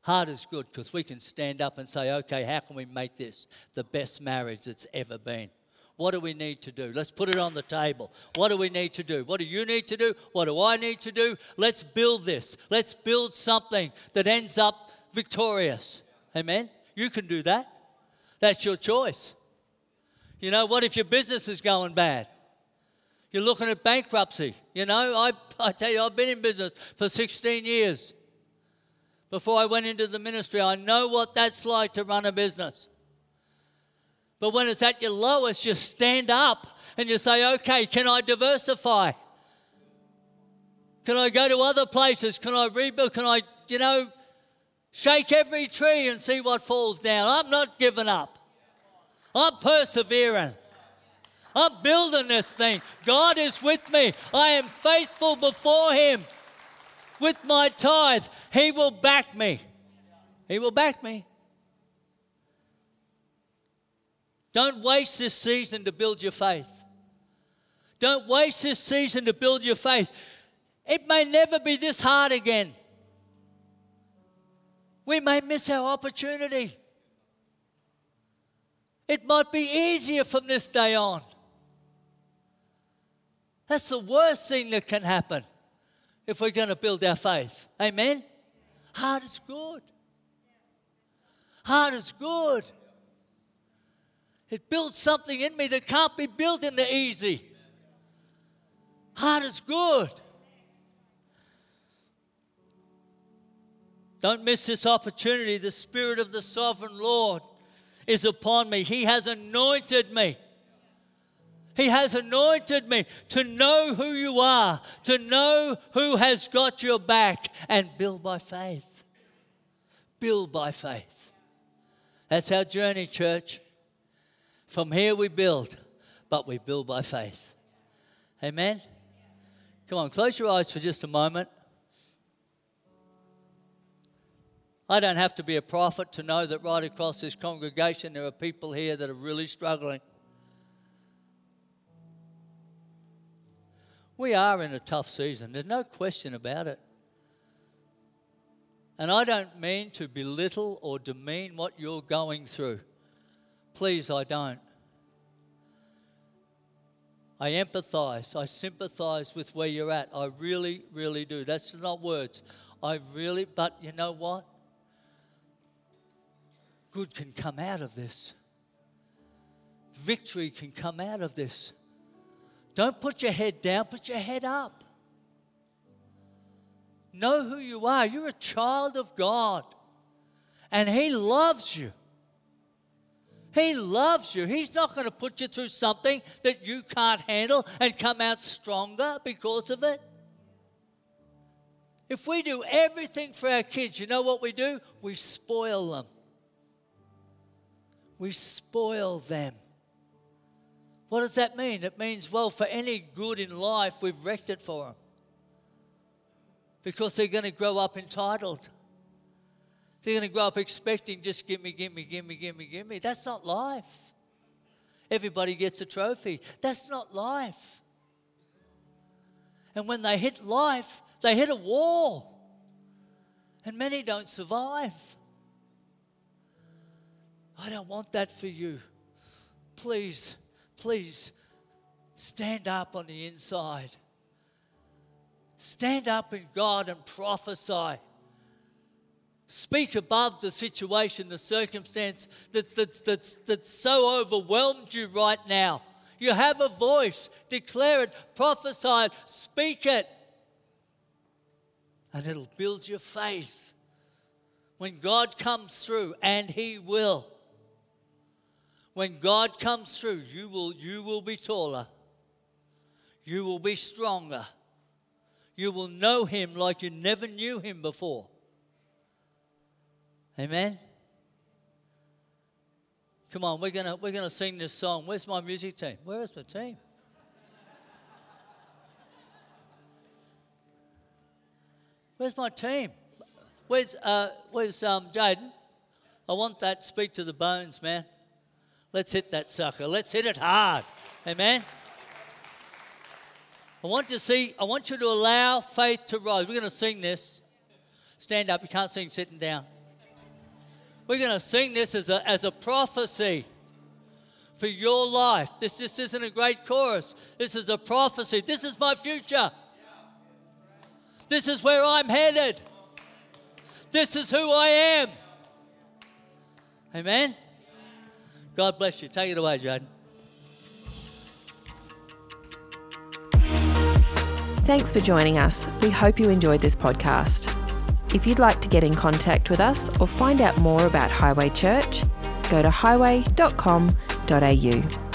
Hard 0.03 0.29
is 0.29 0.47
good 0.51 0.67
because 0.71 0.93
we 0.93 1.03
can 1.03 1.21
stand 1.21 1.61
up 1.61 1.79
and 1.79 1.89
say, 1.89 2.13
okay, 2.15 2.45
how 2.45 2.61
can 2.61 2.77
we 2.77 2.85
make 2.85 3.17
this 3.17 3.47
the 3.75 3.85
best 3.85 4.21
marriage 4.21 4.65
that's 4.67 4.87
ever 4.95 5.19
been? 5.19 5.51
What 5.97 6.13
do 6.13 6.21
we 6.21 6.35
need 6.35 6.61
to 6.63 6.73
do? 6.73 6.93
Let's 6.95 7.11
put 7.11 7.29
it 7.29 7.39
on 7.39 7.55
the 7.55 7.63
table. 7.63 8.13
What 8.35 8.51
do 8.51 8.57
we 8.57 8.69
need 8.69 8.93
to 8.95 9.03
do? 9.03 9.25
What 9.25 9.41
do 9.41 9.47
you 9.47 9.65
need 9.65 9.87
to 9.89 9.97
do? 9.97 10.15
What 10.33 10.45
do 10.45 10.61
I 10.61 10.77
need 10.77 11.01
to 11.03 11.13
do? 11.13 11.37
Let's 11.57 11.83
build 11.83 12.25
this. 12.25 12.57
Let's 12.69 12.95
build 12.95 13.35
something 13.35 13.91
that 14.13 14.27
ends 14.27 14.59
up 14.59 14.91
victorious. 15.13 16.03
Amen? 16.37 16.69
You 16.95 17.09
can 17.09 17.27
do 17.27 17.43
that. 17.45 17.67
That's 18.41 18.65
your 18.65 18.77
choice. 18.77 19.35
You 20.39 20.51
know, 20.51 20.67
what 20.67 20.85
if 20.85 20.97
your 20.97 21.07
business 21.07 21.49
is 21.49 21.61
going 21.63 21.95
bad? 21.95 22.29
You're 23.33 23.43
looking 23.43 23.69
at 23.69 23.83
bankruptcy. 23.83 24.55
You 24.75 24.87
know, 24.87 25.13
I, 25.17 25.33
I 25.59 25.73
tell 25.73 25.91
you, 25.91 26.03
I've 26.03 26.17
been 26.17 26.29
in 26.29 26.41
business 26.41 26.73
for 26.97 27.09
16 27.09 27.65
years 27.65 28.15
before 29.31 29.61
I 29.61 29.67
went 29.67 29.87
into 29.87 30.07
the 30.07 30.19
ministry. 30.19 30.61
I 30.61 30.77
know 30.77 31.09
what 31.09 31.35
that's 31.35 31.67
like 31.67 31.93
to 31.95 32.05
run 32.05 32.25
a 32.27 32.33
business. 32.33 32.89
But 34.39 34.53
when 34.53 34.69
it's 34.69 34.83
at 34.83 35.01
your 35.01 35.13
lowest, 35.13 35.65
you 35.65 35.75
stand 35.75 36.31
up 36.31 36.67
and 36.97 37.09
you 37.09 37.19
say, 37.19 37.55
okay, 37.55 37.87
can 37.87 38.07
I 38.07 38.21
diversify? 38.21 39.13
Can 41.05 41.17
I 41.17 41.31
go 41.31 41.49
to 41.49 41.59
other 41.59 41.87
places? 41.87 42.39
Can 42.39 42.55
I 42.55 42.69
rebuild? 42.73 43.13
Can 43.13 43.25
I, 43.25 43.41
you 43.69 43.79
know, 43.79 44.09
shake 44.93 45.33
every 45.33 45.67
tree 45.69 46.09
and 46.09 46.21
see 46.21 46.41
what 46.41 46.63
falls 46.63 47.01
down? 47.01 47.29
I'm 47.29 47.51
not 47.51 47.79
giving 47.79 48.09
up. 48.09 48.39
I'm 49.35 49.57
persevering. 49.61 50.55
I'm 51.57 51.73
building 51.83 52.29
this 52.29 52.53
thing. 52.53 52.83
God 53.07 53.39
is 53.39 53.63
with 53.63 53.91
me. 53.91 54.13
I 54.33 54.49
am 54.49 54.67
faithful 54.67 55.37
before 55.37 55.95
Him 55.95 56.23
with 57.19 57.37
my 57.45 57.71
tithe, 57.71 58.27
He 58.53 58.73
will 58.73 58.91
back 58.91 59.35
me. 59.35 59.61
He 60.49 60.59
will 60.59 60.71
back 60.71 61.03
me. 61.03 61.25
Don't 64.53 64.83
waste 64.83 65.19
this 65.19 65.35
season 65.35 65.85
to 65.85 65.93
build 65.93 66.23
your 66.23 66.33
faith. 66.33 66.85
Don't 67.99 68.29
waste 68.29 68.63
this 68.63 68.79
season 68.79 69.25
to 69.25 69.33
build 69.33 69.65
your 69.65 69.77
faith. 69.77 70.11
It 70.85 71.07
may 71.09 71.25
never 71.25 71.59
be 71.59 71.77
this 71.77 72.01
hard 72.01 72.33
again. 72.33 72.75
We 75.05 75.21
may 75.21 75.41
miss 75.41 75.69
our 75.71 75.93
opportunity. 75.93 76.77
It 79.09 79.25
might 79.27 79.53
be 79.53 79.61
easier 79.61 80.25
from 80.25 80.47
this 80.47 80.69
day 80.69 80.95
on. 80.95 81.21
That's 83.69 83.89
the 83.89 83.99
worst 83.99 84.49
thing 84.49 84.71
that 84.71 84.87
can 84.87 85.03
happen 85.03 85.45
if 86.27 86.41
we're 86.41 86.51
going 86.51 86.69
to 86.69 86.77
build 86.77 87.03
our 87.05 87.17
faith. 87.17 87.69
Amen? 87.81 88.23
Hard 88.93 89.23
is 89.23 89.41
good. 89.47 89.83
Hard 91.65 91.95
is 91.95 92.13
good. 92.13 92.65
It 94.49 94.71
builds 94.71 94.99
something 94.99 95.41
in 95.41 95.57
me 95.57 95.67
that 95.69 95.87
can't 95.87 96.17
be 96.17 96.27
built 96.27 96.63
in 96.63 96.77
the 96.77 96.95
easy. 96.95 97.43
Hard 99.15 99.43
is 99.43 99.61
good. 99.61 100.13
Don't 104.21 104.45
miss 104.45 104.67
this 104.67 104.87
opportunity. 104.87 105.59
The 105.59 105.71
Spirit 105.71 106.19
of 106.19 106.33
the 106.33 106.43
Sovereign 106.43 106.99
Lord 106.99 107.43
is 108.07 108.25
upon 108.25 108.71
me. 108.71 108.83
He 108.83 109.05
has 109.05 109.27
anointed 109.27 110.13
me 110.13 110.37
he 111.77 111.89
has 111.89 112.15
anointed 112.15 112.89
me 112.89 113.05
to 113.29 113.45
know 113.45 113.95
who 113.95 114.13
you 114.13 114.39
are, 114.41 114.81
to 115.05 115.19
know 115.19 115.77
who 115.93 116.17
has 116.17 116.49
got 116.49 116.83
your 116.83 116.99
back, 116.99 117.49
and 117.69 117.89
build 117.99 118.23
by 118.23 118.39
faith. 118.39 119.05
Build 120.19 120.51
by 120.51 120.71
faith. 120.71 121.33
That's 122.29 122.51
our 122.51 122.65
journey, 122.65 123.07
church. 123.07 123.61
From 124.67 124.91
here 124.91 125.15
we 125.15 125.29
build, 125.29 125.77
but 126.31 126.49
we 126.49 126.59
build 126.59 126.87
by 126.87 127.03
faith. 127.03 127.55
Amen? 128.43 128.81
Come 129.89 129.99
on, 129.99 130.11
close 130.11 130.39
your 130.39 130.51
eyes 130.51 130.73
for 130.73 130.81
just 130.81 131.05
a 131.05 131.07
moment. 131.07 131.49
I 134.89 135.01
don't 135.01 135.17
have 135.17 135.35
to 135.35 135.43
be 135.43 135.57
a 135.57 135.63
prophet 135.63 136.13
to 136.13 136.23
know 136.23 136.47
that 136.47 136.63
right 136.63 136.85
across 136.85 137.21
this 137.21 137.35
congregation 137.35 138.13
there 138.13 138.25
are 138.25 138.31
people 138.31 138.73
here 138.73 138.97
that 138.97 139.11
are 139.11 139.15
really 139.15 139.47
struggling. 139.47 140.01
We 144.17 144.35
are 144.35 144.63
in 144.63 144.73
a 144.73 144.79
tough 144.79 145.09
season, 145.09 145.53
there's 145.53 145.67
no 145.67 145.85
question 145.85 146.35
about 146.35 146.67
it. 146.67 146.79
And 148.99 149.11
I 149.11 149.25
don't 149.25 149.61
mean 149.61 149.91
to 149.91 150.09
belittle 150.09 150.79
or 150.81 150.99
demean 150.99 151.57
what 151.57 151.75
you're 151.77 152.01
going 152.01 152.47
through. 152.47 152.81
Please, 153.75 154.11
I 154.11 154.25
don't. 154.25 154.59
I 157.39 157.51
empathize, 157.51 158.35
I 158.35 158.47
sympathize 158.47 159.35
with 159.35 159.55
where 159.55 159.69
you're 159.69 159.93
at. 159.93 160.09
I 160.15 160.31
really, 160.39 160.85
really 160.95 161.27
do. 161.27 161.45
That's 161.45 161.75
not 161.75 162.01
words. 162.01 162.43
I 162.83 163.01
really, 163.15 163.45
but 163.45 163.77
you 163.83 163.93
know 163.93 164.13
what? 164.13 164.47
Good 166.93 167.15
can 167.15 167.33
come 167.33 167.59
out 167.59 167.83
of 167.83 167.95
this, 167.95 168.33
victory 170.01 170.49
can 170.49 170.71
come 170.71 171.01
out 171.01 171.21
of 171.21 171.35
this. 171.35 171.75
Don't 172.77 173.01
put 173.01 173.23
your 173.23 173.33
head 173.33 173.63
down, 173.63 173.87
put 173.87 174.09
your 174.11 174.19
head 174.19 174.45
up. 174.45 174.85
Know 177.11 177.49
who 177.49 177.57
you 177.57 177.87
are. 177.87 178.05
You're 178.07 178.29
a 178.29 178.33
child 178.33 178.99
of 178.99 179.17
God, 179.17 179.65
and 180.71 180.87
He 180.87 181.09
loves 181.09 181.75
you. 181.75 181.91
He 183.55 183.75
loves 183.75 184.35
you. 184.35 184.45
He's 184.45 184.75
not 184.75 184.95
going 184.95 185.07
to 185.07 185.11
put 185.11 185.41
you 185.41 185.49
through 185.49 185.69
something 185.69 186.21
that 186.43 186.67
you 186.67 186.83
can't 186.83 187.23
handle 187.23 187.67
and 187.81 187.97
come 187.97 188.21
out 188.21 188.43
stronger 188.43 189.17
because 189.25 189.71
of 189.71 189.83
it. 189.83 189.99
If 192.11 192.29
we 192.29 192.43
do 192.43 192.63
everything 192.71 193.33
for 193.33 193.49
our 193.49 193.63
kids, 193.63 193.99
you 193.99 194.07
know 194.07 194.21
what 194.21 194.43
we 194.43 194.53
do? 194.53 194.79
We 195.01 195.15
spoil 195.15 195.93
them. 195.93 196.05
We 198.19 198.33
spoil 198.33 199.21
them. 199.21 199.55
What 201.09 201.21
does 201.21 201.37
that 201.37 201.57
mean? 201.57 201.85
It 201.85 201.99
means, 201.99 202.31
well, 202.33 202.51
for 202.51 202.67
any 202.67 202.99
good 203.15 203.39
in 203.39 203.57
life, 203.57 203.95
we've 204.03 204.25
wrecked 204.25 204.51
it 204.51 204.61
for 204.61 204.87
them. 204.87 204.95
Because 206.83 207.15
they're 207.17 207.27
going 207.27 207.45
to 207.45 207.51
grow 207.51 207.79
up 207.79 207.97
entitled. 207.97 208.69
They're 210.03 210.15
going 210.15 210.29
to 210.29 210.33
grow 210.33 210.47
up 210.47 210.57
expecting 210.57 211.23
just 211.23 211.47
give 211.47 211.63
me, 211.63 211.73
give 211.73 211.95
me, 211.95 212.05
give 212.05 212.25
me, 212.25 212.37
give 212.37 212.57
me, 212.57 212.67
give 212.67 212.87
me. 212.87 212.99
That's 212.99 213.25
not 213.27 213.47
life. 213.47 214.13
Everybody 215.11 215.55
gets 215.55 215.81
a 215.81 215.87
trophy. 215.87 216.41
That's 216.61 216.91
not 216.91 217.15
life. 217.15 217.83
And 219.75 219.87
when 219.87 220.03
they 220.03 220.17
hit 220.19 220.45
life, 220.45 221.03
they 221.23 221.37
hit 221.37 221.51
a 221.51 221.55
wall. 221.55 222.33
And 223.65 223.77
many 223.77 224.03
don't 224.03 224.29
survive. 224.29 224.95
I 227.63 227.71
don't 227.71 227.89
want 227.89 228.13
that 228.13 228.33
for 228.33 228.47
you. 228.47 228.79
please, 229.77 230.37
please 230.77 231.33
stand 232.15 232.69
up 232.69 232.97
on 232.97 233.07
the 233.07 233.27
inside. 233.27 233.91
Stand 235.59 236.09
up 236.09 236.35
in 236.35 236.45
God 236.55 236.89
and 236.89 237.05
prophesy. 237.07 237.99
Speak 239.47 239.95
above 239.95 240.41
the 240.41 240.51
situation, 240.51 241.29
the 241.29 241.39
circumstance 241.39 242.27
that, 242.53 242.75
that, 242.77 243.05
that's, 243.05 243.37
that's 243.37 243.71
so 243.71 244.21
overwhelmed 244.21 244.93
you 244.93 245.07
right 245.09 245.39
now. 245.49 245.83
You 246.19 246.33
have 246.35 246.61
a 246.61 246.69
voice. 246.69 247.31
Declare 247.49 248.05
it, 248.05 248.15
prophesy 248.35 248.89
it, 248.89 249.13
speak 249.27 249.87
it. 249.87 250.09
And 252.13 252.27
it'll 252.27 252.51
build 252.57 252.89
your 252.89 252.99
faith. 252.99 253.75
When 254.79 254.99
God 254.99 255.39
comes 255.39 255.87
through, 255.87 256.15
and 256.23 256.51
He 256.51 256.79
will, 256.79 257.27
when 258.97 259.19
God 259.19 259.61
comes 259.61 260.01
through, 260.01 260.23
you 260.33 260.49
will, 260.49 260.73
you 260.73 261.03
will 261.03 261.21
be 261.21 261.37
taller. 261.37 261.87
You 263.27 263.45
will 263.45 263.59
be 263.59 263.75
stronger. 263.75 264.43
You 265.55 265.71
will 265.71 265.89
know 265.89 266.25
Him 266.25 266.55
like 266.55 266.81
you 266.81 266.89
never 266.89 267.27
knew 267.27 267.59
Him 267.59 267.83
before. 267.83 268.27
Amen. 270.41 270.79
Come 273.31 273.45
on, 273.45 273.61
we're 273.61 273.71
gonna 273.71 273.97
we're 273.97 274.13
gonna 274.13 274.31
sing 274.31 274.57
this 274.57 274.73
song. 274.73 275.03
Where's 275.05 275.29
my 275.29 275.43
music 275.43 275.77
team? 275.77 275.99
Where 276.03 276.23
is 276.23 276.31
the 276.31 276.43
team? 276.43 276.79
Where's 282.17 282.35
my 282.35 282.49
team? 282.49 282.93
Where's 283.67 283.95
uh, 284.03 284.29
where's 284.51 284.83
um, 284.83 285.11
Jaden? 285.13 285.51
I 286.27 286.33
want 286.33 286.61
that 286.61 286.83
speak 286.83 287.13
to 287.15 287.25
the 287.25 287.35
bones, 287.35 287.83
man. 287.83 288.07
Let's 288.93 289.13
hit 289.13 289.31
that 289.33 289.51
sucker. 289.51 289.87
Let's 289.87 290.13
hit 290.13 290.27
it 290.27 290.37
hard. 290.37 290.85
Amen. 291.27 291.63
I 293.85 293.87
want 293.87 294.11
you 294.11 294.17
to 294.17 294.21
see, 294.21 294.55
I 294.59 294.65
want 294.65 294.91
you 294.91 294.99
to 294.99 295.07
allow 295.07 295.61
faith 295.61 296.07
to 296.07 296.19
rise. 296.19 296.47
We're 296.47 296.55
going 296.55 296.63
to 296.63 296.71
sing 296.71 297.01
this. 297.01 297.41
Stand 298.19 298.51
up. 298.51 298.63
You 298.63 298.69
can't 298.69 298.91
sing 298.91 299.11
sitting 299.11 299.39
down. 299.39 299.65
We're 301.07 301.19
going 301.19 301.31
to 301.31 301.41
sing 301.41 301.75
this 301.75 301.95
as 301.95 302.11
a, 302.11 302.27
as 302.29 302.45
a 302.45 302.51
prophecy 302.51 303.45
for 304.57 304.67
your 304.67 305.09
life. 305.09 305.51
This, 305.61 305.79
this 305.79 305.99
isn't 305.99 306.23
a 306.23 306.31
great 306.31 306.65
chorus. 306.65 307.15
This 307.39 307.55
is 307.55 307.69
a 307.69 307.79
prophecy. 307.79 308.43
This 308.45 308.65
is 308.65 308.79
my 308.81 308.95
future. 308.95 309.51
This 311.29 311.47
is 311.47 311.63
where 311.63 311.85
I'm 311.85 312.09
headed. 312.09 312.61
This 313.91 314.17
is 314.17 314.31
who 314.31 314.51
I 314.53 314.69
am. 314.69 315.09
Amen. 316.95 317.37
God 318.57 318.79
bless 318.79 319.03
you. 319.03 319.09
Take 319.09 319.31
it 319.31 319.39
away, 319.39 319.59
Jaden. 319.59 319.85
Thanks 324.65 324.91
for 324.91 324.99
joining 324.99 325.39
us. 325.39 325.69
We 325.81 325.91
hope 325.91 326.19
you 326.19 326.29
enjoyed 326.29 326.61
this 326.61 326.75
podcast. 326.75 327.53
If 328.15 328.27
you'd 328.27 328.41
like 328.41 328.61
to 328.63 328.69
get 328.69 328.83
in 328.83 328.95
contact 328.95 329.51
with 329.51 329.61
us 329.61 329.91
or 330.01 330.09
find 330.09 330.41
out 330.41 330.57
more 330.59 330.87
about 330.87 331.11
Highway 331.11 331.51
Church, 331.51 332.03
go 332.51 332.63
to 332.63 332.71
highway.com.au. 332.71 335.06